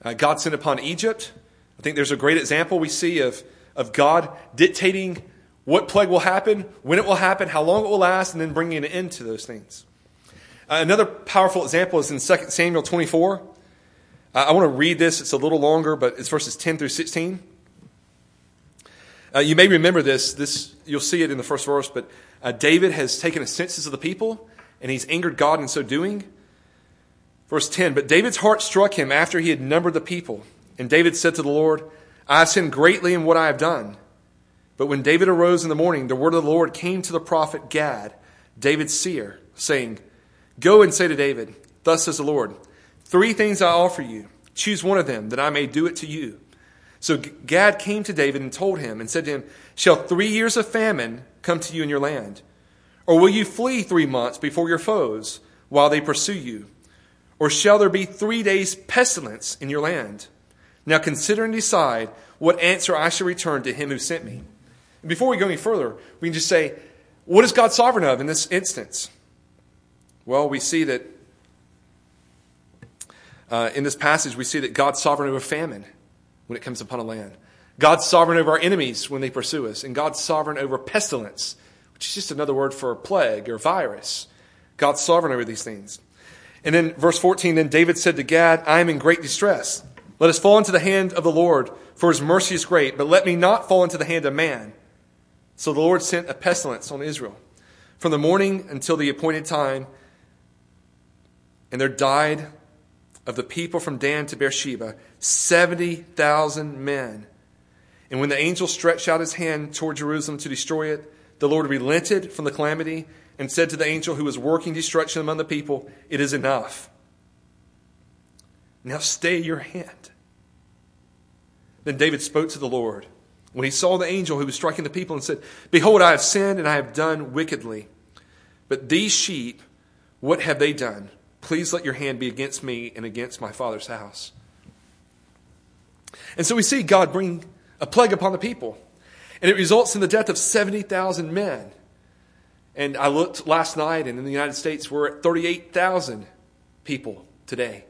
uh, 0.04 0.13
God 0.13 0.39
sent 0.39 0.54
upon 0.54 0.80
Egypt. 0.80 1.32
I 1.80 1.82
think 1.82 1.95
there's 1.95 2.12
a 2.12 2.17
great 2.17 2.38
example 2.38 2.80
we 2.80 2.89
see 2.89 3.19
of, 3.19 3.43
of 3.76 3.91
God 3.91 4.30
dictating 4.54 5.24
what 5.65 5.88
plague 5.88 6.10
will 6.10 6.19
happen, 6.19 6.62
when 6.84 6.99
it 6.99 7.06
will 7.06 7.15
happen, 7.15 7.49
how 7.49 7.62
long 7.62 7.86
it 7.86 7.89
will 7.89 7.97
last, 7.97 8.34
and 8.34 8.41
then 8.41 8.54
bringing 8.54 8.78
an 8.78 8.86
end 8.86 9.12
to 9.13 9.23
those 9.23 9.45
things. 9.45 9.86
Uh, 10.69 10.80
another 10.82 11.06
powerful 11.06 11.63
example 11.63 11.99
is 11.99 12.10
in 12.10 12.19
2 12.19 12.49
Samuel 12.49 12.84
24. 12.84 13.41
Uh, 14.34 14.45
I 14.47 14.51
want 14.51 14.65
to 14.65 14.69
read 14.69 14.99
this. 14.99 15.21
It's 15.21 15.32
a 15.32 15.38
little 15.38 15.60
longer, 15.60 15.95
but 15.95 16.15
it's 16.17 16.30
verses 16.30 16.56
10 16.56 16.78
through 16.78 16.89
16. 16.89 17.39
Uh, 19.34 19.39
you 19.39 19.56
may 19.56 19.67
remember 19.67 20.01
this. 20.01 20.34
This 20.34 20.75
You'll 20.86 20.99
see 20.99 21.23
it 21.23 21.32
in 21.32 21.38
the 21.38 21.43
first 21.43 21.65
verse, 21.65 21.89
but 21.89 22.10
uh, 22.43 22.51
David 22.51 22.91
has 22.91 23.19
taken 23.19 23.41
a 23.41 23.47
census 23.47 23.86
of 23.86 23.91
the 23.91 23.97
people, 23.97 24.47
and 24.82 24.91
he's 24.91 25.08
angered 25.10 25.36
God 25.36 25.60
in 25.60 25.67
so 25.67 25.82
doing. 25.82 26.23
Verse 27.49 27.67
10 27.69 27.93
But 27.93 28.08
David's 28.08 28.38
heart 28.38 28.62
struck 28.62 28.93
him 28.93 29.12
after 29.12 29.39
he 29.39 29.49
had 29.49 29.62
numbered 29.62 29.93
the 29.93 30.01
people. 30.01 30.43
And 30.78 30.89
David 30.89 31.15
said 31.15 31.36
to 31.36 31.41
the 31.41 31.49
Lord, 31.49 31.84
I 32.28 32.39
have 32.39 32.49
sinned 32.49 32.71
greatly 32.71 33.13
in 33.13 33.23
what 33.23 33.38
I 33.38 33.47
have 33.47 33.58
done. 33.58 33.97
But 34.78 34.88
when 34.88 35.02
David 35.02 35.28
arose 35.28 35.64
in 35.64 35.70
the 35.70 35.76
morning, 35.76 36.08
the 36.08 36.16
word 36.16 36.34
of 36.34 36.44
the 36.44 36.50
Lord 36.50 36.74
came 36.74 37.02
to 37.02 37.14
the 37.14 37.20
prophet 37.20 37.70
Gad, 37.70 38.14
David's 38.60 38.98
seer, 38.98 39.40
saying, 39.56 40.00
Go 40.60 40.82
and 40.82 40.94
say 40.94 41.08
to 41.08 41.16
David, 41.16 41.56
Thus 41.84 42.04
says 42.04 42.18
the 42.18 42.24
Lord, 42.24 42.56
Three 43.06 43.34
things 43.34 43.62
I 43.62 43.70
offer 43.70 44.02
you. 44.02 44.28
Choose 44.54 44.84
one 44.84 44.98
of 44.98 45.08
them, 45.08 45.30
that 45.30 45.40
I 45.40 45.50
may 45.50 45.68
do 45.68 45.86
it 45.86 45.96
to 45.98 46.08
you. 46.08 46.40
So 47.00 47.18
Gad 47.18 47.78
came 47.78 48.04
to 48.04 48.14
David 48.14 48.42
and 48.42 48.52
told 48.52 48.80
him, 48.80 49.00
and 49.00 49.10
said 49.10 49.26
to 49.26 49.32
him, 49.32 49.44
Shall 49.76 49.96
three 49.96 50.28
years 50.28 50.58
of 50.58 50.68
famine 50.68 51.24
come 51.42 51.60
to 51.60 51.76
you 51.76 51.84
in 51.84 51.90
your 51.90 52.00
land? 52.00 52.42
Or 53.06 53.20
will 53.20 53.30
you 53.30 53.46
flee 53.46 53.84
three 53.84 54.06
months 54.06 54.38
before 54.38 54.68
your 54.68 54.80
foes 54.80 55.40
while 55.70 55.90
they 55.90 56.02
pursue 56.02 56.34
you? 56.34 56.66
Or 57.38 57.50
shall 57.50 57.78
there 57.78 57.90
be 57.90 58.06
three 58.06 58.44
days' 58.44 58.76
pestilence 58.76 59.56
in 59.62 59.70
your 59.70 59.82
land? 59.82 60.28
Now 60.86 60.98
consider 60.98 61.44
and 61.44 61.54
decide 61.54 62.10
what 62.40 62.60
answer 62.60 62.96
I 62.96 63.10
shall 63.10 63.28
return 63.28 63.64
to 63.64 63.74
him 63.74 63.90
who 63.90 64.00
sent 64.00 64.26
me. 64.26 64.42
Before 65.06 65.30
we 65.30 65.38
go 65.38 65.46
any 65.46 65.58
further, 65.58 65.96
we 66.20 66.30
can 66.30 66.34
just 66.34 66.48
say, 66.48 66.74
what 67.26 67.44
is 67.44 67.52
God 67.52 67.72
sovereign 67.72 68.06
of 68.06 68.22
in 68.22 68.28
this 68.28 68.48
instance? 68.48 69.10
Well, 70.26 70.50
we 70.50 70.60
see 70.60 70.84
that 70.86 71.06
uh, 73.52 73.70
in 73.76 73.84
this 73.84 73.96
passage, 73.96 74.36
we 74.36 74.44
see 74.44 74.60
that 74.60 74.74
God's 74.74 75.02
sovereign 75.02 75.30
over 75.30 75.39
famine 75.39 75.86
when 76.48 76.58
it 76.58 76.62
comes 76.62 76.82
upon 76.82 77.00
a 77.00 77.04
land. 77.04 77.34
God's 77.78 78.06
sovereign 78.06 78.38
over 78.38 78.52
our 78.52 78.60
enemies 78.60 79.10
when 79.10 79.22
they 79.22 79.30
pursue 79.30 79.68
us. 79.68 79.84
And 79.84 79.94
God's 79.94 80.20
sovereign 80.20 80.58
over 80.58 80.78
pestilence, 80.78 81.56
which 81.94 82.08
is 82.08 82.15
just 82.15 82.32
another 82.32 82.54
word 82.54 82.74
for 82.74 82.96
plague 82.96 83.50
or 83.50 83.58
virus. 83.58 84.28
God's 84.78 85.02
sovereign 85.02 85.34
over 85.34 85.46
these 85.46 85.63
things. 85.63 86.00
And 86.63 86.74
then 86.74 86.94
verse 86.94 87.20
14, 87.20 87.56
then 87.56 87.68
David 87.68 87.98
said 87.98 88.15
to 88.15 88.24
Gad, 88.24 88.63
I 88.65 88.80
am 88.80 88.89
in 88.89 88.98
great 88.98 89.22
distress. 89.22 89.84
Let 90.20 90.30
us 90.30 90.39
fall 90.39 90.58
into 90.58 90.72
the 90.72 90.80
hand 90.80 91.13
of 91.13 91.24
the 91.24 91.32
Lord, 91.32 91.70
for 91.96 92.10
his 92.10 92.22
mercy 92.22 92.56
is 92.56 92.65
great, 92.65 92.98
but 92.98 93.08
let 93.08 93.26
me 93.26 93.36
not 93.36 93.68
fall 93.68 93.84
into 93.84 93.98
the 93.98 94.06
hand 94.06 94.26
of 94.26 94.34
man. 94.34 94.74
So 95.56 95.74
the 95.74 95.80
Lord 95.80 96.02
sent 96.02 96.30
a 96.30 96.34
pestilence 96.34 96.91
on 96.91 97.02
Israel 97.02 97.38
from 97.98 98.12
the 98.12 98.18
morning 98.18 98.68
until 98.70 98.98
the 98.98 99.10
appointed 99.10 99.46
time, 99.46 99.88
and 101.72 101.80
there 101.80 101.89
died 101.89 102.48
of 103.26 103.36
the 103.36 103.44
people 103.44 103.80
from 103.80 103.98
Dan 103.98 104.26
to 104.28 104.36
Beersheba, 104.36 104.96
70,000 105.20 106.84
men. 106.84 107.28
And 108.12 108.20
when 108.20 108.30
the 108.30 108.38
angel 108.38 108.68
stretched 108.68 109.08
out 109.08 109.20
his 109.20 109.34
hand 109.34 109.74
toward 109.74 109.98
Jerusalem 109.98 110.38
to 110.39 110.50
destroy 110.50 110.94
it, 110.94 111.12
the 111.39 111.50
Lord 111.50 111.68
relented 111.68 112.32
from 112.32 112.46
the 112.46 112.52
calamity 112.52 113.06
and 113.39 113.52
said 113.52 113.70
to 113.72 113.78
the 113.78 113.86
angel 113.86 114.15
who 114.15 114.24
was 114.24 114.38
working 114.38 114.74
destruction 114.74 115.22
among 115.22 115.38
the 115.38 115.46
people, 115.46 115.89
It 116.10 116.22
is 116.22 116.34
enough. 116.34 116.89
Now 118.84 119.00
stay 119.00 119.38
your 119.38 119.58
hand. 119.58 120.12
Then 121.84 121.98
David 121.98 122.22
spoke 122.22 122.50
to 122.50 122.60
the 122.60 122.70
Lord 122.70 123.08
when 123.56 123.63
he 123.63 123.72
saw 123.72 123.98
the 123.98 124.06
angel 124.06 124.38
who 124.38 124.46
was 124.46 124.54
striking 124.54 124.84
the 124.84 124.89
people 124.89 125.15
and 125.15 125.24
said, 125.24 125.41
Behold, 125.72 126.02
I 126.02 126.12
have 126.12 126.20
sinned 126.20 126.60
and 126.60 126.68
I 126.68 126.76
have 126.76 126.91
done 126.91 127.32
wickedly. 127.32 127.88
But 128.68 128.89
these 128.89 129.13
sheep, 129.13 129.62
what 130.20 130.41
have 130.41 130.60
they 130.60 130.74
done? 130.74 131.10
Please 131.39 131.72
let 131.72 131.86
your 131.86 131.94
hand 131.94 132.20
be 132.20 132.28
against 132.28 132.63
me 132.63 132.91
and 132.98 133.06
against 133.06 133.39
my 133.39 133.54
father's 133.54 133.88
house. 133.88 134.34
And 136.36 136.46
so 136.46 136.54
we 136.54 136.63
see 136.63 136.84
God 136.84 137.13
bring 137.13 137.46
a 137.80 137.88
plague 137.88 138.12
upon 138.12 138.34
the 138.34 138.38
people. 138.38 138.78
And 139.41 139.50
it 139.50 139.56
results 139.56 139.96
in 139.96 140.02
the 140.02 140.08
death 140.08 140.28
of 140.28 140.38
70,000 140.38 141.34
men. 141.34 141.72
And 142.76 142.98
I 142.98 143.08
looked 143.08 143.48
last 143.48 143.78
night, 143.78 144.06
and 144.06 144.20
in 144.20 144.26
the 144.26 144.32
United 144.32 144.56
States, 144.56 144.91
we're 144.91 145.08
at 145.08 145.24
38,000 145.24 146.26
people 146.84 147.26
today. 147.48 147.86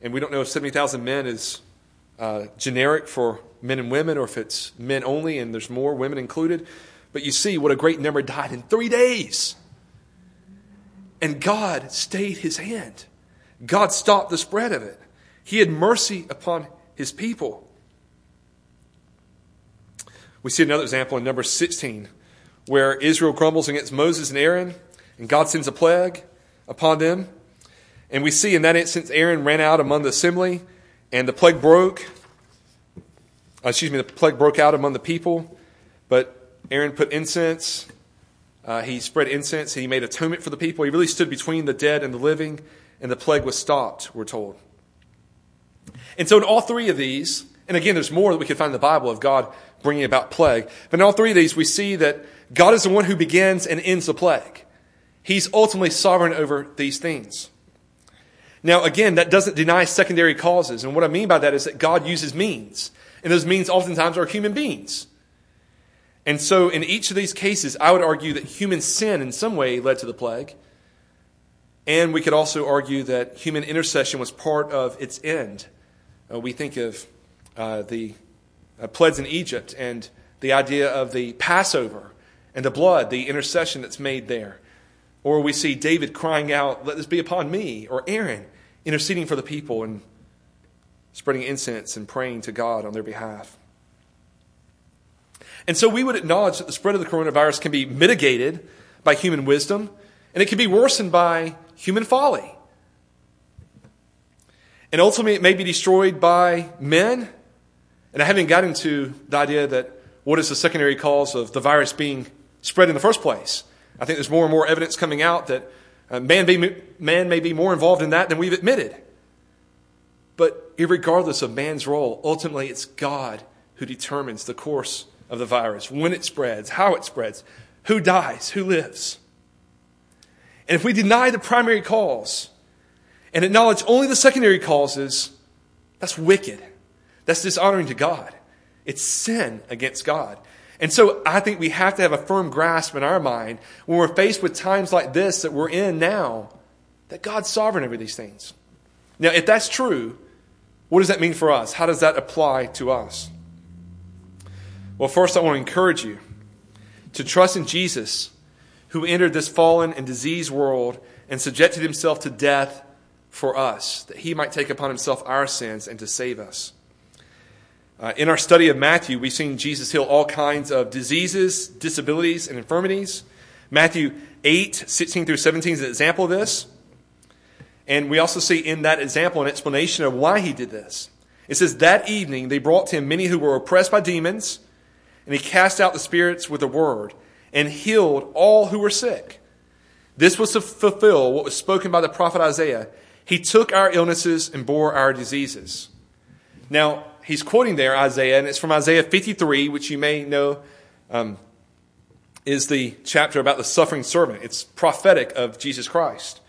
And 0.00 0.12
we 0.12 0.20
don't 0.20 0.30
know 0.30 0.42
if 0.42 0.48
70,000 0.48 1.02
men 1.02 1.26
is 1.26 1.60
uh, 2.22 2.46
generic 2.56 3.08
for 3.08 3.40
men 3.60 3.80
and 3.80 3.90
women 3.90 4.16
or 4.16 4.22
if 4.24 4.38
it's 4.38 4.70
men 4.78 5.02
only 5.04 5.38
and 5.38 5.52
there's 5.52 5.68
more 5.68 5.92
women 5.92 6.18
included. 6.18 6.64
But 7.12 7.24
you 7.24 7.32
see 7.32 7.58
what 7.58 7.72
a 7.72 7.76
great 7.76 7.98
number 7.98 8.22
died 8.22 8.52
in 8.52 8.62
three 8.62 8.88
days. 8.88 9.56
And 11.20 11.40
God 11.40 11.90
stayed 11.90 12.38
his 12.38 12.58
hand. 12.58 13.06
God 13.66 13.92
stopped 13.92 14.30
the 14.30 14.38
spread 14.38 14.70
of 14.70 14.82
it. 14.82 15.00
He 15.42 15.58
had 15.58 15.68
mercy 15.68 16.26
upon 16.30 16.68
his 16.94 17.10
people. 17.10 17.68
We 20.44 20.50
see 20.50 20.62
another 20.62 20.82
example 20.84 21.18
in 21.18 21.24
number 21.24 21.42
16, 21.42 22.08
where 22.66 22.94
Israel 22.94 23.32
grumbles 23.32 23.68
against 23.68 23.92
Moses 23.92 24.30
and 24.30 24.38
Aaron, 24.38 24.74
and 25.18 25.28
God 25.28 25.48
sends 25.48 25.66
a 25.66 25.72
plague 25.72 26.22
upon 26.68 26.98
them. 26.98 27.28
And 28.10 28.22
we 28.22 28.30
see 28.30 28.54
in 28.54 28.62
that 28.62 28.76
instance, 28.76 29.10
Aaron 29.10 29.44
ran 29.44 29.60
out 29.60 29.80
among 29.80 30.02
the 30.02 30.08
assembly, 30.08 30.62
and 31.12 31.28
the 31.28 31.32
plague 31.32 31.60
broke. 31.60 32.10
Uh, 33.64 33.68
excuse 33.68 33.90
me, 33.90 33.98
the 33.98 34.04
plague 34.04 34.38
broke 34.38 34.58
out 34.58 34.74
among 34.74 34.92
the 34.92 34.98
people, 34.98 35.56
but 36.08 36.56
Aaron 36.70 36.92
put 36.92 37.12
incense. 37.12 37.86
Uh, 38.64 38.82
he 38.82 38.98
spread 38.98 39.28
incense. 39.28 39.74
He 39.74 39.86
made 39.86 40.02
atonement 40.02 40.42
for 40.42 40.50
the 40.50 40.56
people. 40.56 40.84
He 40.84 40.90
really 40.90 41.06
stood 41.06 41.30
between 41.30 41.66
the 41.66 41.74
dead 41.74 42.02
and 42.02 42.12
the 42.12 42.18
living, 42.18 42.60
and 43.00 43.10
the 43.10 43.16
plague 43.16 43.44
was 43.44 43.56
stopped, 43.56 44.14
we're 44.14 44.24
told. 44.24 44.56
And 46.18 46.28
so, 46.28 46.38
in 46.38 46.44
all 46.44 46.60
three 46.60 46.88
of 46.88 46.96
these, 46.96 47.44
and 47.68 47.76
again, 47.76 47.94
there's 47.94 48.10
more 48.10 48.32
that 48.32 48.38
we 48.38 48.46
can 48.46 48.56
find 48.56 48.68
in 48.68 48.72
the 48.72 48.78
Bible 48.78 49.10
of 49.10 49.20
God 49.20 49.52
bringing 49.82 50.04
about 50.04 50.30
plague, 50.30 50.68
but 50.90 50.98
in 50.98 51.02
all 51.02 51.12
three 51.12 51.30
of 51.30 51.36
these, 51.36 51.56
we 51.56 51.64
see 51.64 51.96
that 51.96 52.24
God 52.54 52.74
is 52.74 52.84
the 52.84 52.90
one 52.90 53.04
who 53.04 53.16
begins 53.16 53.66
and 53.66 53.80
ends 53.80 54.06
the 54.06 54.14
plague. 54.14 54.64
He's 55.22 55.52
ultimately 55.52 55.90
sovereign 55.90 56.32
over 56.32 56.66
these 56.76 56.98
things. 56.98 57.50
Now, 58.62 58.84
again, 58.84 59.16
that 59.16 59.30
doesn't 59.30 59.56
deny 59.56 59.84
secondary 59.84 60.34
causes. 60.34 60.84
And 60.84 60.94
what 60.94 61.04
I 61.04 61.08
mean 61.08 61.28
by 61.28 61.38
that 61.38 61.54
is 61.54 61.64
that 61.64 61.78
God 61.78 62.06
uses 62.06 62.34
means. 62.34 62.92
And 63.22 63.32
those 63.32 63.44
means 63.44 63.68
oftentimes 63.68 64.16
are 64.16 64.26
human 64.26 64.52
beings. 64.52 65.08
And 66.24 66.40
so, 66.40 66.68
in 66.68 66.84
each 66.84 67.10
of 67.10 67.16
these 67.16 67.32
cases, 67.32 67.76
I 67.80 67.90
would 67.90 68.02
argue 68.02 68.32
that 68.34 68.44
human 68.44 68.80
sin 68.80 69.20
in 69.20 69.32
some 69.32 69.56
way 69.56 69.80
led 69.80 69.98
to 69.98 70.06
the 70.06 70.14
plague. 70.14 70.54
And 71.86 72.14
we 72.14 72.20
could 72.20 72.32
also 72.32 72.66
argue 72.66 73.02
that 73.04 73.36
human 73.38 73.64
intercession 73.64 74.20
was 74.20 74.30
part 74.30 74.70
of 74.70 74.96
its 75.00 75.20
end. 75.24 75.66
Uh, 76.32 76.38
we 76.38 76.52
think 76.52 76.76
of 76.76 77.06
uh, 77.56 77.82
the 77.82 78.14
uh, 78.80 78.86
plagues 78.86 79.18
in 79.18 79.26
Egypt 79.26 79.74
and 79.76 80.08
the 80.38 80.52
idea 80.52 80.88
of 80.88 81.12
the 81.12 81.32
Passover 81.34 82.12
and 82.54 82.64
the 82.64 82.70
blood, 82.70 83.10
the 83.10 83.28
intercession 83.28 83.82
that's 83.82 83.98
made 83.98 84.28
there. 84.28 84.60
Or 85.24 85.40
we 85.40 85.52
see 85.52 85.74
David 85.74 86.12
crying 86.12 86.52
out, 86.52 86.84
Let 86.84 86.96
this 86.96 87.06
be 87.06 87.18
upon 87.18 87.50
me, 87.50 87.86
or 87.86 88.02
Aaron 88.06 88.46
interceding 88.84 89.26
for 89.26 89.36
the 89.36 89.42
people 89.42 89.84
and 89.84 90.02
spreading 91.12 91.42
incense 91.42 91.96
and 91.96 92.08
praying 92.08 92.40
to 92.42 92.52
God 92.52 92.84
on 92.84 92.92
their 92.92 93.02
behalf. 93.02 93.56
And 95.66 95.76
so 95.76 95.88
we 95.88 96.02
would 96.02 96.16
acknowledge 96.16 96.58
that 96.58 96.66
the 96.66 96.72
spread 96.72 96.94
of 96.94 97.00
the 97.00 97.06
coronavirus 97.06 97.60
can 97.60 97.70
be 97.70 97.86
mitigated 97.86 98.66
by 99.04 99.14
human 99.14 99.44
wisdom, 99.44 99.90
and 100.34 100.42
it 100.42 100.48
can 100.48 100.58
be 100.58 100.66
worsened 100.66 101.12
by 101.12 101.54
human 101.76 102.04
folly. 102.04 102.54
And 104.90 105.00
ultimately, 105.00 105.34
it 105.34 105.42
may 105.42 105.54
be 105.54 105.64
destroyed 105.64 106.20
by 106.20 106.68
men. 106.78 107.28
And 108.12 108.22
I 108.22 108.26
haven't 108.26 108.46
gotten 108.46 108.70
into 108.70 109.14
the 109.28 109.38
idea 109.38 109.66
that 109.66 109.90
what 110.24 110.38
is 110.38 110.48
the 110.48 110.54
secondary 110.54 110.96
cause 110.96 111.34
of 111.34 111.52
the 111.52 111.60
virus 111.60 111.92
being 111.92 112.26
spread 112.60 112.88
in 112.88 112.94
the 112.94 113.00
first 113.00 113.22
place. 113.22 113.64
I 113.98 114.04
think 114.04 114.16
there's 114.16 114.30
more 114.30 114.44
and 114.44 114.50
more 114.50 114.66
evidence 114.66 114.96
coming 114.96 115.22
out 115.22 115.46
that 115.46 115.70
uh, 116.10 116.20
man, 116.20 116.46
be, 116.46 116.76
man 116.98 117.28
may 117.28 117.40
be 117.40 117.52
more 117.52 117.72
involved 117.72 118.02
in 118.02 118.10
that 118.10 118.28
than 118.28 118.38
we've 118.38 118.52
admitted. 118.52 118.96
But 120.36 120.72
regardless 120.78 121.42
of 121.42 121.54
man's 121.54 121.86
role, 121.86 122.20
ultimately 122.24 122.68
it's 122.68 122.84
God 122.84 123.42
who 123.76 123.86
determines 123.86 124.44
the 124.44 124.54
course 124.54 125.06
of 125.30 125.38
the 125.38 125.46
virus, 125.46 125.90
when 125.90 126.12
it 126.12 126.24
spreads, 126.24 126.70
how 126.70 126.94
it 126.94 127.04
spreads, 127.04 127.42
who 127.84 128.00
dies, 128.00 128.50
who 128.50 128.64
lives. 128.64 129.18
And 130.68 130.76
if 130.76 130.84
we 130.84 130.92
deny 130.92 131.30
the 131.30 131.38
primary 131.38 131.80
cause 131.80 132.50
and 133.32 133.44
acknowledge 133.44 133.82
only 133.86 134.06
the 134.06 134.16
secondary 134.16 134.58
causes, 134.58 135.32
that's 135.98 136.18
wicked. 136.18 136.62
That's 137.24 137.42
dishonoring 137.42 137.86
to 137.86 137.94
God. 137.94 138.34
It's 138.84 139.02
sin 139.02 139.62
against 139.70 140.04
God. 140.04 140.38
And 140.82 140.92
so 140.92 141.22
I 141.24 141.38
think 141.38 141.60
we 141.60 141.68
have 141.68 141.94
to 141.94 142.02
have 142.02 142.12
a 142.12 142.18
firm 142.18 142.50
grasp 142.50 142.96
in 142.96 143.04
our 143.04 143.20
mind 143.20 143.60
when 143.86 143.98
we're 143.98 144.14
faced 144.14 144.42
with 144.42 144.52
times 144.52 144.92
like 144.92 145.12
this 145.12 145.42
that 145.42 145.52
we're 145.52 145.70
in 145.70 146.00
now 146.00 146.48
that 147.08 147.22
God's 147.22 147.48
sovereign 147.48 147.84
over 147.84 147.96
these 147.96 148.16
things. 148.16 148.52
Now, 149.20 149.30
if 149.30 149.46
that's 149.46 149.68
true, 149.68 150.18
what 150.88 150.98
does 150.98 151.06
that 151.06 151.20
mean 151.20 151.34
for 151.34 151.52
us? 151.52 151.74
How 151.74 151.86
does 151.86 152.00
that 152.00 152.16
apply 152.16 152.66
to 152.66 152.90
us? 152.90 153.30
Well, 154.98 155.08
first, 155.08 155.36
I 155.36 155.40
want 155.40 155.54
to 155.54 155.60
encourage 155.60 156.04
you 156.04 156.18
to 157.12 157.22
trust 157.22 157.56
in 157.56 157.64
Jesus, 157.64 158.30
who 158.88 159.04
entered 159.04 159.34
this 159.34 159.46
fallen 159.46 159.92
and 159.92 160.04
diseased 160.04 160.50
world 160.50 160.98
and 161.28 161.40
subjected 161.40 161.82
himself 161.84 162.18
to 162.20 162.30
death 162.30 162.84
for 163.30 163.56
us, 163.56 164.02
that 164.04 164.16
he 164.16 164.34
might 164.34 164.50
take 164.50 164.68
upon 164.68 164.90
himself 164.90 165.22
our 165.26 165.46
sins 165.46 165.86
and 165.86 166.00
to 166.00 166.08
save 166.08 166.40
us. 166.40 166.72
Uh, 168.02 168.12
in 168.16 168.28
our 168.28 168.36
study 168.36 168.68
of 168.68 168.76
Matthew, 168.76 169.16
we've 169.16 169.32
seen 169.32 169.56
Jesus 169.56 169.92
heal 169.92 170.02
all 170.02 170.24
kinds 170.24 170.72
of 170.72 170.90
diseases, 170.90 171.68
disabilities, 171.68 172.48
and 172.48 172.58
infirmities. 172.58 173.22
Matthew 173.70 174.12
8, 174.42 174.74
16 174.88 175.24
through 175.24 175.36
17 175.36 175.74
is 175.74 175.80
an 175.82 175.86
example 175.86 176.24
of 176.24 176.30
this. 176.30 176.66
And 177.86 178.10
we 178.10 178.18
also 178.18 178.40
see 178.40 178.58
in 178.58 178.82
that 178.82 178.98
example 178.98 179.40
an 179.40 179.46
explanation 179.46 180.04
of 180.04 180.14
why 180.14 180.40
he 180.40 180.52
did 180.52 180.70
this. 180.70 181.10
It 181.46 181.54
says, 181.54 181.76
That 181.76 182.08
evening 182.08 182.48
they 182.48 182.58
brought 182.58 182.88
to 182.88 182.96
him 182.96 183.06
many 183.06 183.26
who 183.26 183.38
were 183.38 183.54
oppressed 183.54 183.92
by 183.92 184.00
demons, 184.00 184.58
and 185.24 185.32
he 185.32 185.40
cast 185.40 185.80
out 185.80 185.92
the 185.92 186.00
spirits 186.00 186.50
with 186.50 186.60
a 186.64 186.66
word, 186.66 187.14
and 187.52 187.68
healed 187.68 188.32
all 188.34 188.66
who 188.66 188.80
were 188.80 188.90
sick. 188.90 189.38
This 190.16 190.40
was 190.40 190.50
to 190.54 190.60
fulfill 190.60 191.32
what 191.32 191.44
was 191.44 191.54
spoken 191.54 191.92
by 191.92 192.00
the 192.00 192.08
prophet 192.08 192.40
Isaiah. 192.40 192.88
He 193.24 193.38
took 193.38 193.72
our 193.72 193.92
illnesses 193.92 194.50
and 194.52 194.66
bore 194.66 194.92
our 194.92 195.12
diseases. 195.12 195.88
Now, 196.68 197.11
he's 197.24 197.42
quoting 197.42 197.76
there 197.76 197.96
Isaiah, 197.96 198.38
and 198.38 198.46
it's 198.46 198.58
from 198.58 198.72
Isaiah 198.72 199.02
53, 199.02 199.68
which 199.68 199.90
you 199.90 199.98
may 199.98 200.24
know 200.24 200.62
um, 201.10 201.38
is 202.44 202.68
the 202.68 202.96
chapter 203.04 203.40
about 203.40 203.56
the 203.56 203.64
suffering 203.64 204.02
servant. 204.02 204.42
It's 204.42 204.64
prophetic 204.64 205.32
of 205.36 205.58
Jesus 205.58 205.88
Christ. 205.88 206.40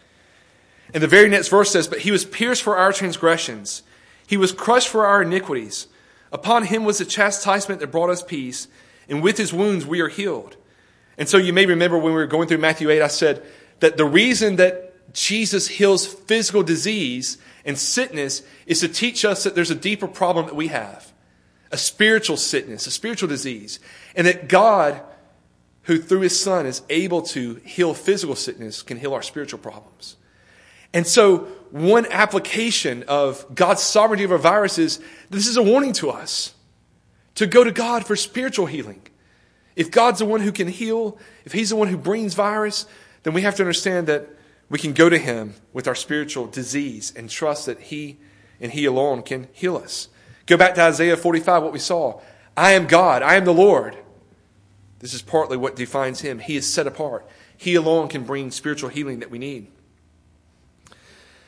And 0.94 1.02
the 1.02 1.08
very 1.08 1.30
next 1.30 1.50
verse 1.50 1.72
says, 1.72 1.88
But 1.88 2.00
he 2.00 2.12
was 2.12 2.26
pierced 2.26 2.64
for 2.64 2.78
our 2.78 2.94
transgressions, 2.94 3.84
he 4.26 4.38
was 4.38 4.52
crushed 4.52 4.90
for 4.90 5.06
our 5.06 5.22
iniquities. 5.22 5.88
Upon 6.32 6.66
him 6.66 6.84
was 6.84 6.98
the 6.98 7.06
chastisement 7.06 7.80
that 7.80 7.92
brought 7.92 8.10
us 8.10 8.24
peace, 8.24 8.68
and 9.08 9.22
with 9.22 9.38
his 9.38 9.54
wounds 9.54 9.86
we 9.86 10.02
are 10.02 10.08
healed. 10.08 10.58
And 11.16 11.30
so 11.30 11.38
you 11.38 11.54
may 11.54 11.68
remember 11.68 11.96
when 11.96 12.14
we 12.14 12.20
were 12.20 12.26
going 12.26 12.48
through 12.48 12.58
Matthew 12.58 12.90
8, 12.90 13.04
I 13.04 13.08
said 13.08 13.46
that 13.82 13.98
the 13.98 14.06
reason 14.06 14.56
that 14.56 15.14
Jesus 15.14 15.68
heals 15.68 16.08
physical 16.08 16.64
disease 16.64 17.38
and 17.66 17.78
sickness 17.78 18.42
is 18.66 18.82
to 18.82 18.88
teach 18.88 19.24
us 19.26 19.44
that 19.44 19.56
there's 19.56 19.72
a 19.72 19.76
deeper 19.76 20.08
problem 20.08 20.46
that 20.48 20.56
we 20.56 20.68
have 20.68 21.12
a 21.72 21.78
spiritual 21.78 22.38
sickness, 22.38 22.86
a 22.86 22.92
spiritual 22.92 23.28
disease, 23.28 23.80
and 24.16 24.28
that 24.28 24.48
God, 24.48 25.02
who 25.84 25.98
through 25.98 26.20
his 26.20 26.40
Son 26.40 26.68
is 26.68 26.84
able 26.88 27.24
to 27.24 27.56
heal 27.66 27.96
physical 27.96 28.36
sickness, 28.36 28.84
can 28.84 29.00
heal 29.00 29.12
our 29.16 29.24
spiritual 29.24 29.58
problems. 29.58 30.16
And 30.94 31.08
so, 31.08 31.48
one 31.72 32.06
application 32.12 33.04
of 33.08 33.56
God's 33.56 33.82
sovereignty 33.82 34.24
over 34.24 34.38
viruses, 34.38 35.00
this 35.32 35.48
is 35.48 35.58
a 35.58 35.64
warning 35.64 35.94
to 35.94 36.12
us 36.12 36.54
to 37.36 37.48
go 37.48 37.64
to 37.64 37.72
God 37.72 38.06
for 38.06 38.16
spiritual 38.16 38.68
healing. 38.68 39.02
If 39.76 39.90
God's 39.90 40.20
the 40.20 40.26
one 40.26 40.42
who 40.42 40.52
can 40.52 40.68
heal, 40.68 41.18
if 41.44 41.54
He's 41.54 41.72
the 41.72 41.76
one 41.76 41.88
who 41.88 41.98
brings 41.98 42.36
virus, 42.36 42.86
then 43.24 43.34
we 43.34 43.42
have 43.42 43.56
to 43.56 43.64
understand 43.64 44.06
that 44.08 44.30
we 44.74 44.80
can 44.80 44.94
go 44.94 45.08
to 45.08 45.20
Him 45.20 45.54
with 45.72 45.88
our 45.88 45.94
spiritual 45.94 46.48
disease 46.48 47.14
and 47.16 47.30
trust 47.30 47.68
that 47.68 47.80
He 47.80 48.18
and 48.60 48.72
He 48.72 48.86
alone 48.86 49.22
can 49.22 49.48
heal 49.54 49.78
us. 49.78 50.08
Go 50.48 50.58
back 50.58 50.74
to 50.74 50.82
Isaiah 50.82 51.16
45, 51.16 51.62
what 51.62 51.74
we 51.74 51.78
saw. 51.78 52.22
I 52.58 52.72
am 52.72 52.88
God, 52.88 53.22
I 53.22 53.36
am 53.36 53.46
the 53.46 53.54
Lord. 53.54 53.96
This 54.98 55.14
is 55.14 55.22
partly 55.22 55.58
what 55.58 55.76
defines 55.76 56.22
Him. 56.22 56.40
He 56.40 56.56
is 56.56 56.74
set 56.74 56.88
apart. 56.88 57.24
He 57.56 57.76
alone 57.76 58.08
can 58.08 58.24
bring 58.24 58.50
spiritual 58.50 58.90
healing 58.90 59.20
that 59.20 59.30
we 59.30 59.38
need. 59.38 59.68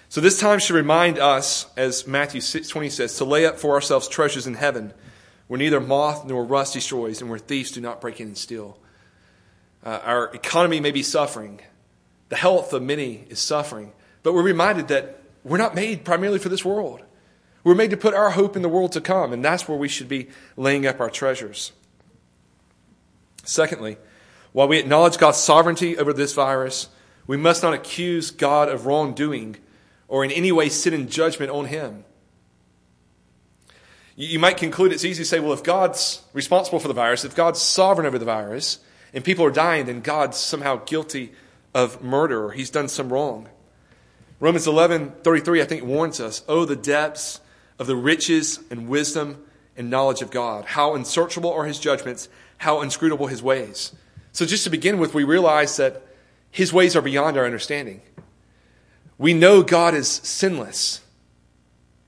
So 0.08 0.22
this 0.22 0.40
time 0.40 0.60
should 0.60 0.76
remind 0.76 1.18
us, 1.18 1.66
as 1.76 2.06
Matthew 2.06 2.42
6:20 2.42 2.92
says, 2.92 3.18
to 3.18 3.26
lay 3.26 3.48
up 3.48 3.58
for 3.58 3.74
ourselves 3.74 4.08
treasures 4.08 4.46
in 4.46 4.54
heaven, 4.54 4.94
where 5.48 5.58
neither 5.58 5.82
moth 5.82 6.28
nor 6.28 6.46
rust 6.46 6.76
destroys, 6.76 7.22
and 7.22 7.30
where 7.32 7.40
thieves 7.40 7.72
do 7.72 7.82
not 7.82 8.02
break 8.02 8.22
in 8.22 8.28
and 8.28 8.38
steal. 8.38 8.78
Uh, 9.84 10.00
our 10.04 10.28
economy 10.36 10.80
may 10.80 10.92
be 10.92 11.02
suffering, 11.02 11.62
the 12.30 12.36
health 12.36 12.74
of 12.74 12.82
many 12.82 13.26
is 13.30 13.40
suffering. 13.40 13.92
But 14.24 14.34
we're 14.34 14.44
reminded 14.44 14.88
that 14.88 15.22
we're 15.44 15.58
not 15.58 15.76
made 15.76 16.04
primarily 16.04 16.40
for 16.40 16.50
this 16.50 16.66
world. 16.66 17.02
We're 17.64 17.76
made 17.76 17.92
to 17.92 17.98
put 17.98 18.14
our 18.14 18.32
hope 18.32 18.56
in 18.56 18.62
the 18.62 18.70
world 18.70 18.92
to 18.94 19.02
come, 19.02 19.34
and 19.34 19.44
that's 19.44 19.68
where 19.68 19.78
we 19.78 19.88
should 19.88 20.08
be 20.08 20.30
laying 20.56 20.86
up 20.86 21.00
our 21.00 21.10
treasures. 21.10 21.72
Secondly, 23.44 23.98
while 24.52 24.68
we 24.68 24.78
acknowledge 24.78 25.18
God's 25.18 25.38
sovereignty 25.38 25.98
over 25.98 26.14
this 26.14 26.34
virus, 26.34 26.90
we 27.28 27.38
must 27.38 27.64
not 27.64 27.74
accuse 27.74 28.32
God 28.32 28.70
of 28.70 28.86
wrongdoing 28.86 29.58
or 30.08 30.24
in 30.24 30.32
any 30.32 30.52
way 30.52 30.70
sit 30.70 30.94
in 30.94 31.10
judgment 31.10 31.52
on 31.52 31.66
Him. 31.66 32.04
You 34.16 34.40
might 34.40 34.58
conclude 34.58 34.94
it's 34.94 35.04
easy 35.04 35.24
to 35.24 35.28
say, 35.28 35.40
well, 35.40 35.52
if 35.52 35.64
God's 35.64 36.22
responsible 36.34 36.80
for 36.80 36.88
the 36.88 36.94
virus, 36.94 37.26
if 37.26 37.36
God's 37.36 37.62
sovereign 37.62 38.08
over 38.08 38.18
the 38.18 38.26
virus, 38.26 38.80
and 39.14 39.24
people 39.24 39.46
are 39.46 39.52
dying, 39.52 39.88
then 39.88 40.02
God's 40.02 40.38
somehow 40.38 40.78
guilty 40.86 41.34
of 41.76 42.02
murder 42.02 42.46
or 42.46 42.52
he's 42.54 42.72
done 42.72 42.88
some 42.88 43.14
wrong. 43.14 43.50
Romans 44.40 44.66
11 44.66 45.12
33, 45.22 45.62
I 45.62 45.66
think, 45.66 45.84
warns 45.84 46.20
us 46.20 46.44
Oh, 46.48 46.66
the 46.66 46.76
depths 46.76 47.42
of 47.78 47.86
the 47.86 47.96
riches 47.96 48.60
and 48.72 48.88
wisdom 48.88 49.46
and 49.78 49.90
knowledge 49.90 50.22
of 50.22 50.32
God. 50.32 50.66
How 50.66 50.96
unsearchable 50.96 51.52
are 51.52 51.66
his 51.66 51.78
judgments, 51.78 52.30
how 52.58 52.82
inscrutable 52.82 53.28
his 53.28 53.44
ways. 53.44 53.92
So, 54.32 54.46
just 54.46 54.64
to 54.64 54.70
begin 54.70 54.98
with, 54.98 55.14
we 55.14 55.24
realize 55.24 55.78
that 55.78 56.02
his 56.50 56.72
ways 56.72 56.96
are 56.96 57.02
beyond 57.02 57.38
our 57.38 57.46
understanding. 57.46 58.02
We 59.18 59.34
know 59.34 59.62
God 59.62 59.94
is 59.94 60.08
sinless, 60.08 61.02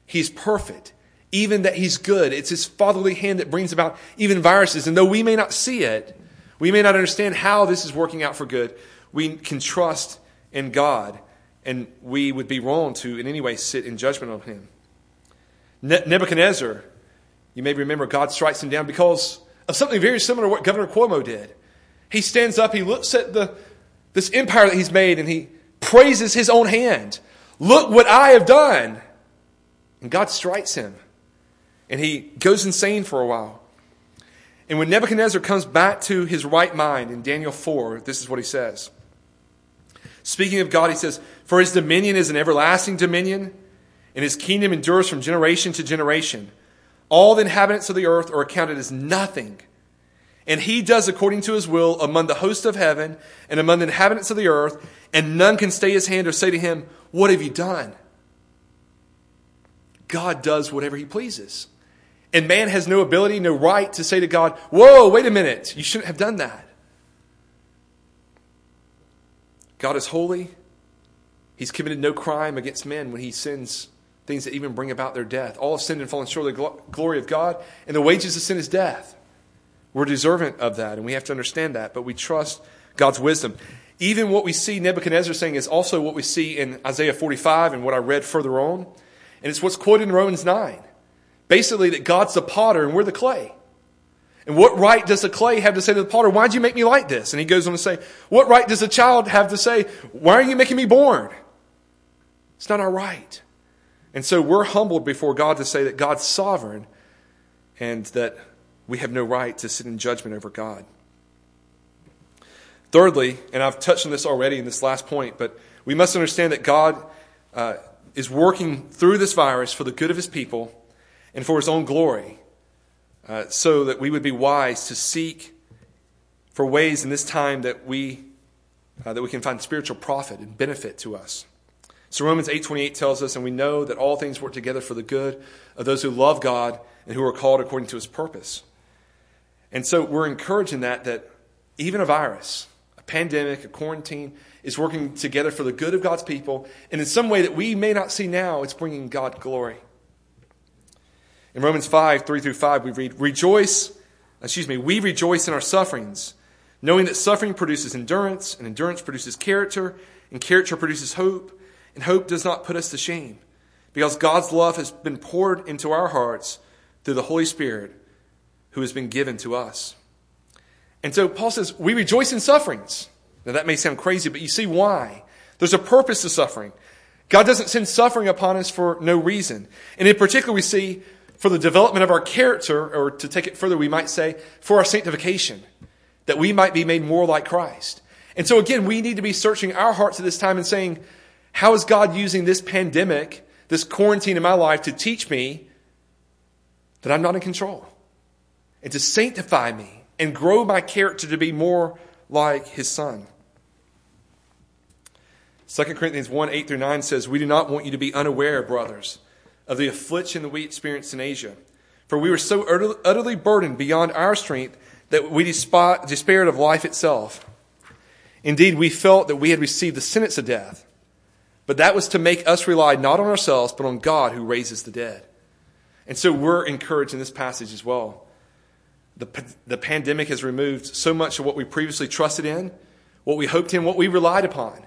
he's 0.05 0.29
perfect, 0.29 0.93
even 1.31 1.63
that 1.63 1.75
he's 1.75 1.97
good. 1.97 2.31
It's 2.31 2.49
his 2.49 2.65
fatherly 2.65 3.15
hand 3.15 3.39
that 3.39 3.51
brings 3.51 3.73
about 3.73 3.97
even 4.17 4.41
viruses. 4.41 4.87
And 4.87 4.95
though 4.95 5.05
we 5.05 5.23
may 5.23 5.35
not 5.35 5.51
see 5.51 5.83
it, 5.83 6.17
we 6.59 6.71
may 6.71 6.81
not 6.81 6.95
understand 6.95 7.35
how 7.35 7.65
this 7.65 7.85
is 7.85 7.93
working 7.93 8.23
out 8.23 8.35
for 8.35 8.45
good, 8.45 8.73
we 9.17 9.35
can 9.35 9.59
trust 9.59 10.19
in 10.51 10.69
God, 10.69 11.17
and 11.65 11.87
we 12.03 12.31
would 12.31 12.47
be 12.47 12.59
wrong 12.59 12.93
to 12.93 13.17
in 13.17 13.25
any 13.25 13.41
way 13.41 13.55
sit 13.55 13.83
in 13.83 13.97
judgment 13.97 14.31
on 14.31 14.41
him. 14.41 14.67
Nebuchadnezzar, 15.81 16.83
you 17.55 17.63
may 17.63 17.73
remember, 17.73 18.05
God 18.05 18.31
strikes 18.31 18.61
him 18.61 18.69
down 18.69 18.85
because 18.85 19.39
of 19.67 19.75
something 19.75 19.99
very 19.99 20.19
similar 20.19 20.45
to 20.45 20.51
what 20.51 20.63
Governor 20.63 20.85
Cuomo 20.85 21.23
did. 21.23 21.55
He 22.11 22.21
stands 22.21 22.59
up, 22.59 22.75
he 22.75 22.83
looks 22.83 23.15
at 23.15 23.33
the, 23.33 23.55
this 24.13 24.29
empire 24.33 24.67
that 24.67 24.75
he's 24.75 24.91
made, 24.91 25.17
and 25.17 25.27
he 25.27 25.49
praises 25.79 26.35
his 26.35 26.47
own 26.47 26.67
hand. 26.67 27.19
Look 27.57 27.89
what 27.89 28.05
I 28.05 28.29
have 28.29 28.45
done. 28.45 29.01
And 29.99 30.11
God 30.11 30.29
strikes 30.29 30.75
him. 30.75 30.93
And 31.89 31.99
he 31.99 32.19
goes 32.37 32.67
insane 32.67 33.03
for 33.03 33.19
a 33.19 33.25
while. 33.25 33.63
And 34.69 34.77
when 34.77 34.91
Nebuchadnezzar 34.91 35.41
comes 35.41 35.65
back 35.65 36.01
to 36.01 36.25
his 36.25 36.45
right 36.45 36.75
mind 36.75 37.09
in 37.09 37.23
Daniel 37.23 37.51
4, 37.51 38.01
this 38.01 38.21
is 38.21 38.29
what 38.29 38.37
he 38.37 38.45
says. 38.45 38.91
Speaking 40.27 40.59
of 40.59 40.69
God, 40.69 40.89
he 40.89 40.95
says, 40.97 41.21
For 41.45 41.61
his 41.61 41.71
dominion 41.71 42.17
is 42.17 42.29
an 42.29 42.35
everlasting 42.35 42.97
dominion, 42.97 43.53
and 44.13 44.23
his 44.23 44.35
kingdom 44.35 44.73
endures 44.73 45.07
from 45.07 45.21
generation 45.21 45.71
to 45.71 45.85
generation. 45.85 46.51
All 47.07 47.33
the 47.33 47.43
inhabitants 47.43 47.89
of 47.89 47.95
the 47.95 48.07
earth 48.07 48.29
are 48.33 48.41
accounted 48.41 48.77
as 48.77 48.91
nothing. 48.91 49.61
And 50.45 50.59
he 50.59 50.81
does 50.81 51.07
according 51.07 51.41
to 51.43 51.53
his 51.53 51.65
will 51.65 51.97
among 52.01 52.27
the 52.27 52.33
hosts 52.33 52.65
of 52.65 52.75
heaven 52.75 53.15
and 53.47 53.57
among 53.57 53.79
the 53.79 53.85
inhabitants 53.85 54.29
of 54.29 54.35
the 54.35 54.49
earth, 54.49 54.85
and 55.13 55.37
none 55.37 55.55
can 55.55 55.71
stay 55.71 55.91
his 55.91 56.07
hand 56.07 56.27
or 56.27 56.33
say 56.33 56.51
to 56.51 56.59
him, 56.59 56.89
What 57.11 57.31
have 57.31 57.41
you 57.41 57.49
done? 57.49 57.95
God 60.09 60.41
does 60.41 60.73
whatever 60.73 60.97
he 60.97 61.05
pleases. 61.05 61.67
And 62.33 62.49
man 62.49 62.67
has 62.67 62.85
no 62.85 62.99
ability, 62.99 63.39
no 63.39 63.55
right 63.55 63.93
to 63.93 64.03
say 64.03 64.19
to 64.19 64.27
God, 64.27 64.57
Whoa, 64.71 65.07
wait 65.07 65.25
a 65.25 65.31
minute, 65.31 65.77
you 65.77 65.83
shouldn't 65.83 66.07
have 66.07 66.17
done 66.17 66.35
that. 66.35 66.66
God 69.79 69.95
is 69.95 70.07
holy. 70.07 70.49
He's 71.55 71.71
committed 71.71 71.99
no 71.99 72.13
crime 72.13 72.57
against 72.57 72.85
men 72.85 73.11
when 73.11 73.21
he 73.21 73.31
sends 73.31 73.89
things 74.25 74.43
that 74.43 74.53
even 74.53 74.73
bring 74.73 74.91
about 74.91 75.13
their 75.13 75.23
death. 75.23 75.57
All 75.57 75.75
have 75.77 75.81
sinned 75.81 76.01
and 76.01 76.09
fallen 76.09 76.27
short 76.27 76.47
of 76.47 76.57
the 76.57 76.71
glory 76.91 77.17
of 77.17 77.27
God, 77.27 77.57
and 77.87 77.95
the 77.95 78.01
wages 78.01 78.35
of 78.35 78.41
sin 78.41 78.57
is 78.57 78.67
death. 78.67 79.15
We're 79.93 80.05
deserving 80.05 80.59
of 80.59 80.75
that, 80.75 80.97
and 80.97 81.05
we 81.05 81.13
have 81.13 81.23
to 81.25 81.33
understand 81.33 81.75
that, 81.75 81.93
but 81.93 82.03
we 82.03 82.13
trust 82.13 82.61
God's 82.97 83.19
wisdom. 83.19 83.55
Even 83.99 84.29
what 84.29 84.43
we 84.43 84.53
see 84.53 84.79
Nebuchadnezzar 84.79 85.33
saying 85.33 85.55
is 85.55 85.67
also 85.67 86.01
what 86.01 86.13
we 86.13 86.21
see 86.21 86.57
in 86.57 86.79
Isaiah 86.85 87.13
45 87.13 87.73
and 87.73 87.83
what 87.83 87.93
I 87.93 87.97
read 87.97 88.23
further 88.23 88.59
on. 88.59 88.81
And 89.41 89.49
it's 89.49 89.63
what's 89.63 89.75
quoted 89.75 90.03
in 90.03 90.11
Romans 90.11 90.45
9. 90.45 90.79
Basically, 91.47 91.89
that 91.91 92.03
God's 92.03 92.33
the 92.33 92.41
potter 92.41 92.83
and 92.83 92.93
we're 92.93 93.03
the 93.03 93.11
clay. 93.11 93.53
And 94.47 94.55
what 94.55 94.77
right 94.79 95.05
does 95.05 95.21
the 95.21 95.29
clay 95.29 95.59
have 95.59 95.75
to 95.75 95.81
say 95.81 95.93
to 95.93 96.01
the 96.01 96.09
potter, 96.09 96.29
Why'd 96.29 96.53
you 96.53 96.61
make 96.61 96.73
me 96.73 96.85
like 96.85 97.09
this? 97.09 97.33
And 97.33 97.39
he 97.39 97.45
goes 97.45 97.67
on 97.67 97.73
to 97.73 97.77
say, 97.77 97.99
What 98.29 98.47
right 98.47 98.65
does 98.67 98.81
a 98.81 98.87
child 98.87 99.27
have 99.27 99.49
to 99.49 99.57
say, 99.57 99.83
Why 100.13 100.35
are 100.35 100.41
you 100.41 100.55
making 100.55 100.77
me 100.77 100.85
born? 100.85 101.29
It's 102.55 102.69
not 102.69 102.79
our 102.79 102.89
right. 102.89 103.41
And 104.13 104.25
so 104.25 104.41
we're 104.41 104.63
humbled 104.63 105.05
before 105.05 105.33
God 105.33 105.57
to 105.57 105.65
say 105.65 105.83
that 105.83 105.97
God's 105.97 106.23
sovereign 106.23 106.87
and 107.77 108.05
that 108.07 108.37
we 108.87 108.99
have 108.99 109.11
no 109.11 109.23
right 109.23 109.55
to 109.59 109.69
sit 109.69 109.85
in 109.85 109.97
judgment 109.97 110.35
over 110.35 110.49
God. 110.49 110.85
Thirdly, 112.91 113.37
and 113.51 113.61
I've 113.61 113.79
touched 113.79 114.05
on 114.05 114.13
this 114.13 114.25
already 114.25 114.57
in 114.57 114.65
this 114.65 114.81
last 114.81 115.07
point, 115.07 115.37
but 115.37 115.59
we 115.83 115.93
must 115.93 116.15
understand 116.15 116.53
that 116.53 116.63
God 116.63 117.03
uh, 117.53 117.75
is 118.15 118.29
working 118.29 118.87
through 118.89 119.17
this 119.17 119.33
virus 119.33 119.73
for 119.73 119.83
the 119.83 119.91
good 119.91 120.09
of 120.09 120.15
his 120.15 120.25
people 120.25 120.73
and 121.33 121.45
for 121.45 121.57
his 121.57 121.67
own 121.67 121.83
glory, 121.83 122.39
uh, 123.27 123.47
so 123.49 123.83
that 123.85 123.99
we 123.99 124.09
would 124.09 124.23
be 124.23 124.31
wise 124.31 124.87
to 124.87 124.95
seek 124.95 125.53
for 126.53 126.65
ways 126.65 127.03
in 127.03 127.09
this 127.09 127.23
time 127.23 127.61
that 127.61 127.85
we, 127.85 128.23
uh, 129.05 129.13
that 129.13 129.21
we 129.21 129.29
can 129.29 129.41
find 129.41 129.61
spiritual 129.61 129.95
profit 129.95 130.39
and 130.39 130.57
benefit 130.57 130.97
to 130.97 131.15
us. 131.15 131.45
So 132.09 132.25
Romans 132.25 132.47
8:28 132.47 132.95
tells 132.95 133.21
us 133.21 133.35
and 133.35 133.43
we 133.43 133.51
know 133.51 133.83
that 133.83 133.97
all 133.97 134.15
things 134.15 134.41
work 134.41 134.53
together 134.53 134.81
for 134.81 134.93
the 134.93 135.03
good 135.03 135.43
of 135.75 135.85
those 135.85 136.01
who 136.01 136.09
love 136.09 136.39
God 136.41 136.79
and 137.05 137.15
who 137.15 137.23
are 137.23 137.33
called 137.33 137.59
according 137.59 137.89
to 137.89 137.95
his 137.95 138.07
purpose. 138.07 138.63
And 139.71 139.85
so 139.85 140.03
we're 140.03 140.25
encouraged 140.25 140.73
in 140.73 140.79
that 140.79 141.03
that 141.03 141.29
even 141.77 142.01
a 142.01 142.05
virus, 142.05 142.67
a 142.97 143.03
pandemic, 143.03 143.65
a 143.65 143.67
quarantine 143.67 144.33
is 144.63 144.77
working 144.77 145.13
together 145.13 145.51
for 145.51 145.63
the 145.63 145.71
good 145.71 145.93
of 145.93 146.01
God's 146.01 146.23
people 146.23 146.67
and 146.91 147.01
in 147.01 147.07
some 147.07 147.29
way 147.29 147.41
that 147.41 147.55
we 147.55 147.75
may 147.75 147.93
not 147.93 148.11
see 148.11 148.27
now 148.27 148.63
it's 148.63 148.73
bringing 148.73 149.09
God 149.09 149.39
glory. 149.41 149.77
In 151.57 151.63
Romans 151.63 151.87
5, 151.87 152.27
3 152.27 152.39
through 152.39 152.53
5, 152.53 152.83
we 152.83 152.91
read, 152.91 153.19
Rejoice, 153.19 153.91
excuse 154.43 154.67
me, 154.67 154.77
we 154.77 154.99
rejoice 154.99 155.47
in 155.47 155.55
our 155.55 155.59
sufferings, 155.59 156.35
knowing 156.83 157.05
that 157.05 157.15
suffering 157.15 157.55
produces 157.55 157.95
endurance, 157.95 158.55
and 158.55 158.67
endurance 158.67 159.01
produces 159.01 159.35
character, 159.35 159.95
and 160.29 160.39
character 160.39 160.77
produces 160.77 161.15
hope. 161.15 161.59
And 161.95 162.03
hope 162.03 162.27
does 162.27 162.45
not 162.45 162.63
put 162.63 162.75
us 162.75 162.91
to 162.91 162.97
shame 162.99 163.39
because 163.93 164.17
God's 164.17 164.51
love 164.51 164.75
has 164.75 164.91
been 164.91 165.17
poured 165.17 165.67
into 165.67 165.89
our 165.89 166.09
hearts 166.09 166.59
through 167.03 167.15
the 167.15 167.23
Holy 167.23 167.45
Spirit 167.45 167.91
who 168.71 168.81
has 168.81 168.93
been 168.93 169.07
given 169.07 169.37
to 169.37 169.55
us. 169.55 169.95
And 171.01 171.15
so 171.15 171.27
Paul 171.27 171.49
says, 171.49 171.73
we 171.79 171.95
rejoice 171.95 172.31
in 172.31 172.39
sufferings. 172.39 173.09
Now 173.45 173.53
that 173.53 173.65
may 173.65 173.77
sound 173.77 173.97
crazy, 173.97 174.29
but 174.29 174.41
you 174.41 174.47
see 174.47 174.67
why. 174.67 175.23
There's 175.57 175.73
a 175.73 175.79
purpose 175.79 176.21
to 176.21 176.29
suffering. 176.29 176.71
God 177.29 177.47
doesn't 177.47 177.69
send 177.69 177.87
suffering 177.87 178.27
upon 178.27 178.57
us 178.57 178.69
for 178.69 178.99
no 179.01 179.17
reason. 179.17 179.67
And 179.97 180.07
in 180.07 180.15
particular, 180.17 180.53
we 180.53 180.61
see 180.61 181.01
for 181.37 181.49
the 181.49 181.59
development 181.59 182.03
of 182.03 182.11
our 182.11 182.21
character, 182.21 182.93
or 182.93 183.11
to 183.11 183.27
take 183.27 183.47
it 183.47 183.57
further, 183.57 183.77
we 183.77 183.87
might 183.87 184.09
say 184.09 184.35
for 184.59 184.77
our 184.77 184.85
sanctification, 184.85 185.63
that 186.25 186.37
we 186.37 186.51
might 186.51 186.73
be 186.73 186.83
made 186.83 187.03
more 187.03 187.25
like 187.25 187.45
Christ. 187.45 188.01
And 188.35 188.47
so 188.47 188.59
again, 188.59 188.85
we 188.85 189.01
need 189.01 189.15
to 189.15 189.21
be 189.21 189.33
searching 189.33 189.73
our 189.73 189.93
hearts 189.93 190.19
at 190.19 190.25
this 190.25 190.37
time 190.37 190.57
and 190.57 190.65
saying, 190.65 190.99
how 191.57 191.73
is 191.73 191.85
God 191.85 192.15
using 192.15 192.45
this 192.45 192.61
pandemic, 192.61 193.47
this 193.67 193.83
quarantine 193.83 194.37
in 194.37 194.43
my 194.43 194.53
life 194.53 194.83
to 194.83 194.91
teach 194.91 195.27
me 195.27 195.67
that 197.01 197.11
I'm 197.11 197.23
not 197.23 197.33
in 197.33 197.41
control 197.41 197.87
and 198.83 198.91
to 198.91 198.99
sanctify 198.99 199.71
me 199.71 200.03
and 200.19 200.35
grow 200.35 200.63
my 200.65 200.81
character 200.81 201.27
to 201.27 201.35
be 201.35 201.51
more 201.51 201.97
like 202.29 202.67
his 202.67 202.87
son? 202.87 203.25
2 205.67 205.83
Corinthians 205.95 206.29
1 206.29 206.49
8 206.49 206.67
through 206.67 206.77
9 206.77 207.01
says, 207.01 207.27
We 207.27 207.39
do 207.39 207.47
not 207.47 207.71
want 207.71 207.85
you 207.85 207.91
to 207.91 207.97
be 207.97 208.13
unaware, 208.13 208.61
brothers, 208.61 209.17
of 209.67 209.77
the 209.77 209.87
affliction 209.87 210.41
that 210.43 210.49
we 210.49 210.63
experienced 210.63 211.13
in 211.13 211.19
Asia. 211.19 211.55
For 212.07 212.17
we 212.17 212.29
were 212.29 212.37
so 212.37 212.63
utterly 213.03 213.35
burdened 213.35 213.77
beyond 213.77 214.11
our 214.13 214.35
strength 214.35 214.77
that 215.09 215.29
we 215.29 215.43
despaired 215.43 216.47
of 216.47 216.57
life 216.57 216.85
itself. 216.85 217.45
Indeed, 218.43 218.75
we 218.75 218.89
felt 218.89 219.27
that 219.27 219.35
we 219.35 219.49
had 219.49 219.59
received 219.59 219.97
the 219.97 220.01
sentence 220.01 220.37
of 220.37 220.45
death. 220.45 220.85
But 221.65 221.77
that 221.77 221.93
was 221.93 222.07
to 222.09 222.19
make 222.19 222.47
us 222.47 222.67
rely 222.67 222.95
not 222.95 223.19
on 223.19 223.27
ourselves, 223.27 223.73
but 223.73 223.85
on 223.85 223.99
God 223.99 224.31
who 224.31 224.45
raises 224.45 224.83
the 224.83 224.91
dead. 224.91 225.25
And 226.07 226.17
so 226.17 226.31
we're 226.31 226.65
encouraged 226.65 227.11
in 227.11 227.19
this 227.19 227.31
passage 227.31 227.73
as 227.73 227.83
well. 227.83 228.25
The, 229.17 229.27
the 229.65 229.77
pandemic 229.77 230.29
has 230.29 230.43
removed 230.43 230.85
so 230.85 231.13
much 231.13 231.39
of 231.39 231.45
what 231.45 231.57
we 231.57 231.65
previously 231.65 232.07
trusted 232.07 232.45
in, 232.45 232.71
what 233.25 233.35
we 233.35 233.47
hoped 233.47 233.73
in, 233.73 233.83
what 233.83 233.97
we 233.97 234.07
relied 234.07 234.45
upon. 234.45 234.85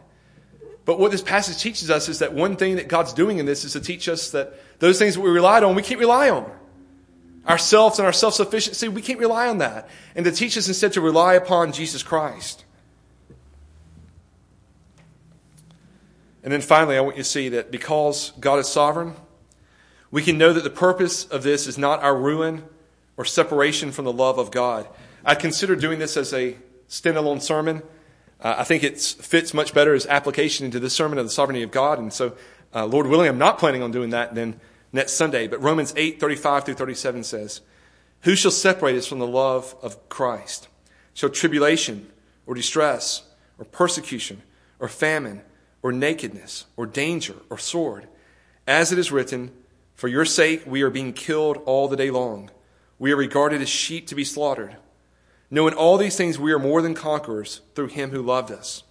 But 0.85 0.99
what 0.99 1.11
this 1.11 1.23
passage 1.23 1.59
teaches 1.59 1.90
us 1.90 2.09
is 2.09 2.21
that 2.21 2.33
one 2.33 2.57
thing 2.57 2.77
that 2.77 2.88
God's 2.88 3.12
doing 3.12 3.38
in 3.38 3.47
this 3.47 3.64
is 3.64 3.73
to 3.75 3.81
teach 3.81 4.09
us 4.09 4.31
that 4.31 4.55
those 4.81 4.99
things 4.99 5.15
that 5.15 5.21
we 5.21 5.31
relied 5.31 5.63
on, 5.63 5.75
we 5.75 5.83
can't 5.83 6.00
rely 6.00 6.31
on. 6.31 6.50
Ourselves 7.46 7.98
and 7.98 8.07
our 8.07 8.13
self 8.13 8.35
sufficiency, 8.35 8.88
we 8.88 9.02
can't 9.02 9.19
rely 9.19 9.48
on 9.48 9.59
that. 9.59 9.88
And 10.15 10.25
to 10.25 10.33
teach 10.33 10.57
us 10.57 10.69
instead 10.69 10.92
to 10.94 11.00
rely 11.00 11.35
upon 11.35 11.73
Jesus 11.73 12.02
Christ. 12.02 12.65
And 16.42 16.52
then 16.52 16.61
finally, 16.61 16.96
I 16.96 17.00
want 17.00 17.17
you 17.17 17.23
to 17.23 17.29
see 17.29 17.50
that 17.50 17.71
because 17.71 18.33
God 18.40 18.59
is 18.59 18.69
sovereign, 18.69 19.15
we 20.11 20.23
can 20.23 20.38
know 20.38 20.52
that 20.52 20.65
the 20.65 20.71
purpose 20.71 21.27
of 21.27 21.42
this 21.42 21.67
is 21.67 21.77
not 21.77 22.02
our 22.02 22.17
ruin 22.17 22.65
or 23.17 23.25
separation 23.25 23.92
from 23.92 24.07
the 24.07 24.13
love 24.13 24.38
of 24.38 24.50
God. 24.50 24.88
I 25.25 25.35
consider 25.35 25.77
doing 25.77 25.98
this 25.98 26.17
as 26.17 26.33
a 26.33 26.57
standalone 26.88 27.42
sermon. 27.42 27.83
Uh, 28.41 28.57
I 28.59 28.65
think 28.65 28.83
it 28.85 29.01
fits 29.01 29.53
much 29.53 29.75
better 29.75 29.95
as 29.95 30.07
application 30.07 30.65
into 30.65 30.81
this 30.81 30.95
sermon 30.95 31.19
of 31.19 31.27
the 31.27 31.31
sovereignty 31.31 31.63
of 31.63 31.71
God. 31.71 31.99
And 31.99 32.13
so, 32.13 32.37
uh, 32.75 32.87
Lord 32.87 33.07
willing, 33.07 33.29
I'm 33.29 33.38
not 33.38 33.59
planning 33.59 33.83
on 33.83 33.91
doing 33.91 34.11
that 34.11 34.35
then 34.35 34.61
next 34.93 35.13
Sunday. 35.13 35.47
But 35.47 35.63
Romans 35.63 35.93
8, 35.97 36.21
35 36.21 36.65
through 36.65 36.75
37 36.75 37.25
says, 37.25 37.61
Who 38.23 38.35
shall 38.35 38.51
separate 38.51 38.97
us 38.97 39.07
from 39.07 39.19
the 39.19 39.27
love 39.27 39.75
of 39.83 40.09
Christ? 40.09 40.69
Shall 41.13 41.31
tribulation 41.31 42.11
or 42.47 42.55
distress 42.55 43.25
or 43.59 43.65
persecution 43.65 44.43
or 44.79 44.88
famine 44.88 45.43
or 45.83 45.93
nakedness, 45.93 46.67
or 46.77 46.87
danger, 46.87 47.37
or 47.49 47.59
sword. 47.59 48.07
As 48.67 48.93
it 48.93 48.99
is 48.99 49.13
written, 49.13 49.51
For 49.95 50.09
your 50.09 50.25
sake 50.25 50.63
we 50.67 50.83
are 50.83 50.91
being 50.91 51.13
killed 51.13 51.59
all 51.65 51.88
the 51.88 51.97
day 51.97 52.11
long. 52.11 52.51
we 52.99 53.13
are 53.13 53.17
regarded 53.17 53.63
as 53.63 53.69
sheep 53.69 54.07
to 54.09 54.15
be 54.15 54.25
slaughtered. 54.25 54.77
Knowing 55.51 55.75
all 55.75 55.98
these 55.98 56.17
things, 56.17 56.38
we 56.38 56.53
are 56.53 56.59
more 56.59 56.81
than 56.81 56.94
conquerors 56.94 57.61
through 57.75 57.88
him 57.88 58.11
who 58.11 58.23
loved 58.23 58.51
us. 58.51 58.85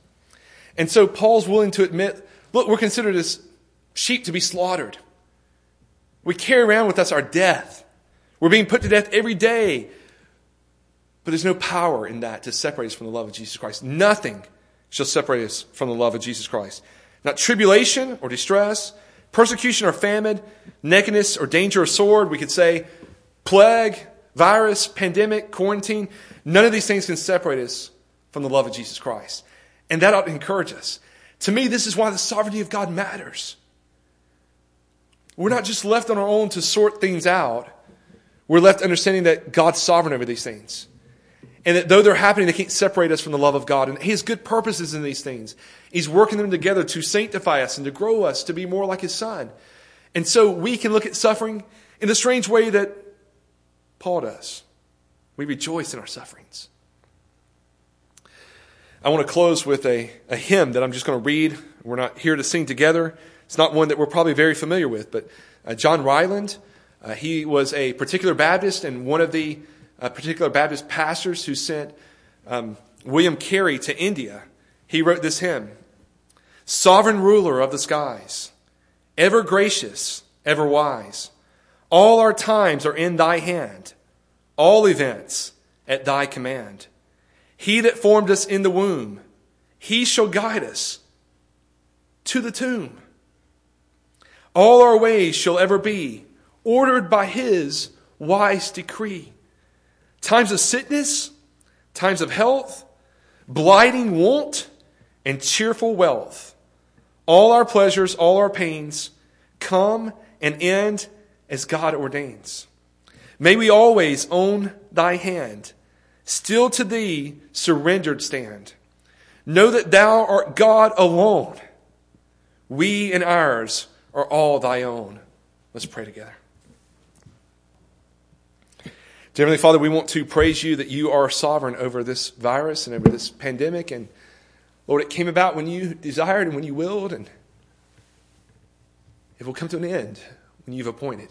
And 0.77 0.89
so 0.91 1.07
Paul's 1.07 1.47
willing 1.47 1.71
to 1.71 1.83
admit 1.83 2.27
look, 2.53 2.67
we're 2.67 2.77
considered 2.77 3.15
as 3.15 3.41
sheep 3.93 4.25
to 4.25 4.31
be 4.31 4.39
slaughtered. 4.39 4.97
We 6.23 6.35
carry 6.35 6.63
around 6.63 6.87
with 6.87 6.99
us 6.99 7.11
our 7.11 7.21
death. 7.21 7.83
We're 8.39 8.49
being 8.49 8.65
put 8.65 8.81
to 8.81 8.89
death 8.89 9.09
every 9.13 9.35
day. 9.35 9.89
But 11.23 11.31
there's 11.31 11.45
no 11.45 11.53
power 11.53 12.07
in 12.07 12.21
that 12.21 12.43
to 12.43 12.51
separate 12.51 12.87
us 12.87 12.93
from 12.93 13.07
the 13.07 13.13
love 13.13 13.27
of 13.27 13.33
Jesus 13.33 13.55
Christ. 13.57 13.83
Nothing 13.83 14.43
shall 14.89 15.05
separate 15.05 15.45
us 15.45 15.63
from 15.73 15.89
the 15.89 15.95
love 15.95 16.15
of 16.15 16.21
Jesus 16.21 16.47
Christ. 16.47 16.83
Not 17.23 17.37
tribulation 17.37 18.17
or 18.21 18.29
distress, 18.29 18.93
persecution 19.31 19.87
or 19.87 19.93
famine, 19.93 20.41
nakedness 20.81 21.37
or 21.37 21.45
danger 21.45 21.83
or 21.83 21.85
sword. 21.85 22.29
We 22.29 22.37
could 22.37 22.51
say 22.51 22.87
plague, 23.43 23.99
virus, 24.35 24.87
pandemic, 24.87 25.51
quarantine. 25.51 26.09
None 26.45 26.65
of 26.65 26.71
these 26.71 26.87
things 26.87 27.05
can 27.05 27.17
separate 27.17 27.59
us 27.59 27.91
from 28.31 28.43
the 28.43 28.49
love 28.49 28.67
of 28.67 28.73
Jesus 28.73 28.99
Christ. 28.99 29.43
And 29.89 30.01
that 30.01 30.13
ought 30.13 30.25
to 30.25 30.31
encourage 30.31 30.73
us. 30.73 30.99
To 31.41 31.51
me, 31.51 31.67
this 31.67 31.87
is 31.87 31.95
why 31.95 32.09
the 32.09 32.17
sovereignty 32.17 32.61
of 32.61 32.69
God 32.69 32.91
matters. 32.91 33.55
We're 35.35 35.49
not 35.49 35.63
just 35.63 35.85
left 35.85 36.09
on 36.09 36.17
our 36.17 36.27
own 36.27 36.49
to 36.49 36.61
sort 36.61 36.99
things 36.99 37.25
out. 37.25 37.69
We're 38.47 38.59
left 38.59 38.81
understanding 38.81 39.23
that 39.23 39.53
God's 39.53 39.79
sovereign 39.79 40.13
over 40.13 40.25
these 40.25 40.43
things. 40.43 40.87
And 41.65 41.77
that 41.77 41.87
though 41.87 42.01
they're 42.01 42.15
happening, 42.15 42.47
they 42.47 42.53
can't 42.53 42.71
separate 42.71 43.11
us 43.11 43.21
from 43.21 43.31
the 43.31 43.37
love 43.37 43.55
of 43.55 43.65
God. 43.65 43.89
And 43.89 44.01
He 44.01 44.11
has 44.11 44.21
good 44.21 44.43
purposes 44.43 44.93
in 44.93 45.03
these 45.03 45.21
things. 45.21 45.55
He's 45.91 46.09
working 46.09 46.37
them 46.37 46.51
together 46.51 46.83
to 46.83 47.01
sanctify 47.01 47.61
us 47.61 47.77
and 47.77 47.85
to 47.85 47.91
grow 47.91 48.23
us 48.23 48.43
to 48.45 48.53
be 48.53 48.65
more 48.65 48.85
like 48.85 49.01
His 49.01 49.13
Son. 49.13 49.49
And 50.15 50.27
so 50.27 50.51
we 50.51 50.77
can 50.77 50.91
look 50.91 51.05
at 51.05 51.15
suffering 51.15 51.63
in 52.01 52.07
the 52.07 52.15
strange 52.15 52.47
way 52.47 52.69
that 52.69 52.97
Paul 53.99 54.21
does. 54.21 54.63
We 55.37 55.45
rejoice 55.45 55.93
in 55.93 55.99
our 55.99 56.07
sufferings. 56.07 56.69
I 59.03 59.09
want 59.09 59.25
to 59.25 59.31
close 59.31 59.65
with 59.65 59.85
a, 59.85 60.11
a 60.27 60.35
hymn 60.35 60.73
that 60.73 60.83
I'm 60.83 60.91
just 60.91 61.05
going 61.05 61.17
to 61.17 61.23
read. 61.23 61.57
We're 61.83 61.95
not 61.95 62.17
here 62.19 62.35
to 62.35 62.43
sing 62.43 62.65
together. 62.65 63.17
It's 63.45 63.57
not 63.57 63.73
one 63.73 63.87
that 63.89 63.97
we're 63.97 64.07
probably 64.07 64.33
very 64.33 64.53
familiar 64.53 64.87
with, 64.87 65.11
but 65.11 65.29
uh, 65.65 65.73
John 65.75 66.03
Ryland, 66.03 66.57
uh, 67.01 67.13
he 67.13 67.45
was 67.45 67.73
a 67.73 67.93
particular 67.93 68.33
Baptist 68.33 68.83
and 68.83 69.05
one 69.05 69.21
of 69.21 69.31
the 69.31 69.59
uh, 70.01 70.09
particular 70.09 70.49
Baptist 70.49 70.89
pastors 70.89 71.45
who 71.45 71.55
sent 71.55 71.93
um, 72.47 72.77
William 73.05 73.37
Carey 73.37 73.79
to 73.79 73.97
India. 73.97 74.43
He 74.85 75.01
wrote 75.01 75.21
this 75.21 75.39
hymn 75.39 75.71
Sovereign 76.65 77.21
ruler 77.21 77.59
of 77.59 77.71
the 77.71 77.79
skies, 77.79 78.51
ever 79.17 79.41
gracious, 79.41 80.23
ever 80.45 80.67
wise, 80.67 81.31
all 81.89 82.19
our 82.19 82.33
times 82.33 82.85
are 82.85 82.95
in 82.95 83.15
thy 83.15 83.39
hand, 83.39 83.93
all 84.55 84.85
events 84.85 85.53
at 85.87 86.05
thy 86.05 86.25
command. 86.25 86.87
He 87.57 87.81
that 87.81 87.97
formed 87.97 88.29
us 88.29 88.45
in 88.45 88.61
the 88.61 88.69
womb, 88.69 89.21
he 89.77 90.05
shall 90.05 90.27
guide 90.27 90.63
us 90.63 90.99
to 92.25 92.41
the 92.41 92.51
tomb. 92.51 92.97
All 94.53 94.81
our 94.81 94.97
ways 94.97 95.35
shall 95.35 95.57
ever 95.57 95.77
be 95.77 96.25
ordered 96.63 97.09
by 97.09 97.25
his 97.25 97.91
wise 98.17 98.71
decree. 98.71 99.33
Times 100.21 100.51
of 100.51 100.59
sickness, 100.59 101.31
times 101.93 102.21
of 102.21 102.31
health, 102.31 102.85
blighting 103.47 104.17
want, 104.17 104.69
and 105.25 105.41
cheerful 105.41 105.95
wealth. 105.95 106.55
All 107.25 107.51
our 107.51 107.65
pleasures, 107.65 108.15
all 108.15 108.37
our 108.37 108.49
pains 108.49 109.11
come 109.59 110.13
and 110.41 110.61
end 110.61 111.07
as 111.49 111.65
God 111.65 111.95
ordains. 111.95 112.67
May 113.39 113.55
we 113.55 113.69
always 113.69 114.27
own 114.29 114.73
thy 114.91 115.15
hand 115.15 115.73
still 116.25 116.69
to 116.69 116.83
thee 116.83 117.37
surrendered 117.51 118.21
stand. 118.21 118.73
Know 119.45 119.71
that 119.71 119.91
thou 119.91 120.25
art 120.25 120.55
God 120.55 120.91
alone. 120.97 121.59
We 122.67 123.11
and 123.11 123.23
ours 123.23 123.87
are 124.13 124.25
all 124.25 124.59
thy 124.59 124.83
own. 124.83 125.19
Let's 125.73 125.85
pray 125.85 126.05
together. 126.05 126.35
Dear 129.33 129.45
Heavenly 129.45 129.57
Father, 129.57 129.79
we 129.79 129.89
want 129.89 130.09
to 130.09 130.25
praise 130.25 130.63
you 130.63 130.75
that 130.75 130.89
you 130.89 131.11
are 131.11 131.29
sovereign 131.29 131.75
over 131.77 132.03
this 132.03 132.29
virus 132.29 132.87
and 132.87 132.95
over 132.95 133.09
this 133.09 133.29
pandemic. 133.29 133.89
And 133.89 134.09
Lord, 134.85 135.01
it 135.01 135.09
came 135.09 135.27
about 135.27 135.55
when 135.55 135.65
you 135.65 135.93
desired 135.93 136.47
and 136.47 136.55
when 136.55 136.65
you 136.65 136.75
willed, 136.75 137.13
and 137.13 137.29
it 139.39 139.45
will 139.45 139.53
come 139.53 139.69
to 139.69 139.77
an 139.77 139.85
end 139.85 140.19
when 140.65 140.75
you've 140.75 140.87
appointed. 140.87 141.29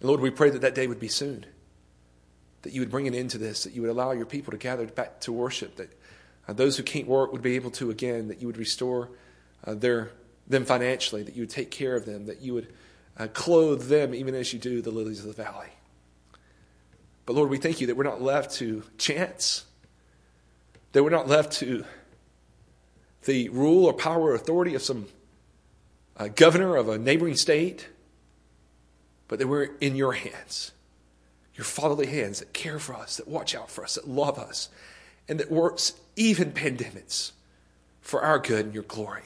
And 0.00 0.08
Lord, 0.08 0.20
we 0.20 0.30
pray 0.30 0.50
that 0.50 0.62
that 0.62 0.74
day 0.74 0.86
would 0.86 1.00
be 1.00 1.08
soon 1.08 1.46
that 2.62 2.72
you 2.72 2.80
would 2.80 2.90
bring 2.90 3.08
an 3.08 3.14
end 3.14 3.30
to 3.30 3.38
this, 3.38 3.64
that 3.64 3.72
you 3.72 3.82
would 3.82 3.90
allow 3.90 4.12
your 4.12 4.26
people 4.26 4.50
to 4.50 4.58
gather 4.58 4.86
back 4.86 5.20
to 5.20 5.32
worship, 5.32 5.76
that 5.76 5.90
uh, 6.46 6.52
those 6.52 6.76
who 6.76 6.82
can't 6.82 7.06
work 7.06 7.32
would 7.32 7.42
be 7.42 7.56
able 7.56 7.70
to 7.70 7.90
again, 7.90 8.28
that 8.28 8.40
you 8.40 8.46
would 8.46 8.58
restore 8.58 9.08
uh, 9.64 9.74
their, 9.74 10.10
them 10.46 10.64
financially, 10.64 11.22
that 11.22 11.34
you 11.34 11.42
would 11.42 11.50
take 11.50 11.70
care 11.70 11.96
of 11.96 12.04
them, 12.04 12.26
that 12.26 12.42
you 12.42 12.54
would 12.54 12.72
uh, 13.18 13.28
clothe 13.28 13.88
them 13.88 14.14
even 14.14 14.34
as 14.34 14.52
you 14.52 14.58
do 14.58 14.82
the 14.82 14.90
lilies 14.90 15.20
of 15.20 15.34
the 15.34 15.42
valley. 15.42 15.68
But 17.24 17.34
Lord, 17.34 17.50
we 17.50 17.58
thank 17.58 17.80
you 17.80 17.86
that 17.86 17.96
we're 17.96 18.04
not 18.04 18.20
left 18.20 18.54
to 18.56 18.82
chance, 18.98 19.64
that 20.92 21.02
we're 21.02 21.10
not 21.10 21.28
left 21.28 21.52
to 21.60 21.84
the 23.24 23.48
rule 23.50 23.86
or 23.86 23.92
power 23.92 24.22
or 24.22 24.34
authority 24.34 24.74
of 24.74 24.82
some 24.82 25.06
uh, 26.16 26.28
governor 26.28 26.76
of 26.76 26.88
a 26.88 26.98
neighboring 26.98 27.36
state, 27.36 27.88
but 29.30 29.38
that 29.38 29.46
we're 29.46 29.70
in 29.80 29.94
your 29.94 30.12
hands 30.12 30.72
your 31.60 31.66
fatherly 31.66 32.06
hands 32.06 32.38
that 32.38 32.54
care 32.54 32.78
for 32.78 32.94
us, 32.94 33.18
that 33.18 33.28
watch 33.28 33.54
out 33.54 33.70
for 33.70 33.84
us, 33.84 33.96
that 33.96 34.08
love 34.08 34.38
us, 34.38 34.70
and 35.28 35.38
that 35.38 35.50
works 35.50 35.92
even 36.16 36.52
pandemics 36.52 37.32
for 38.00 38.22
our 38.22 38.38
good 38.38 38.64
and 38.64 38.72
your 38.72 38.82
glory. 38.84 39.24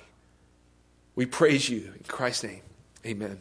We 1.15 1.27
praise 1.27 1.69
you 1.69 1.93
in 1.97 2.03
Christ's 2.09 2.43
name. 2.43 2.63
Amen. 3.07 3.41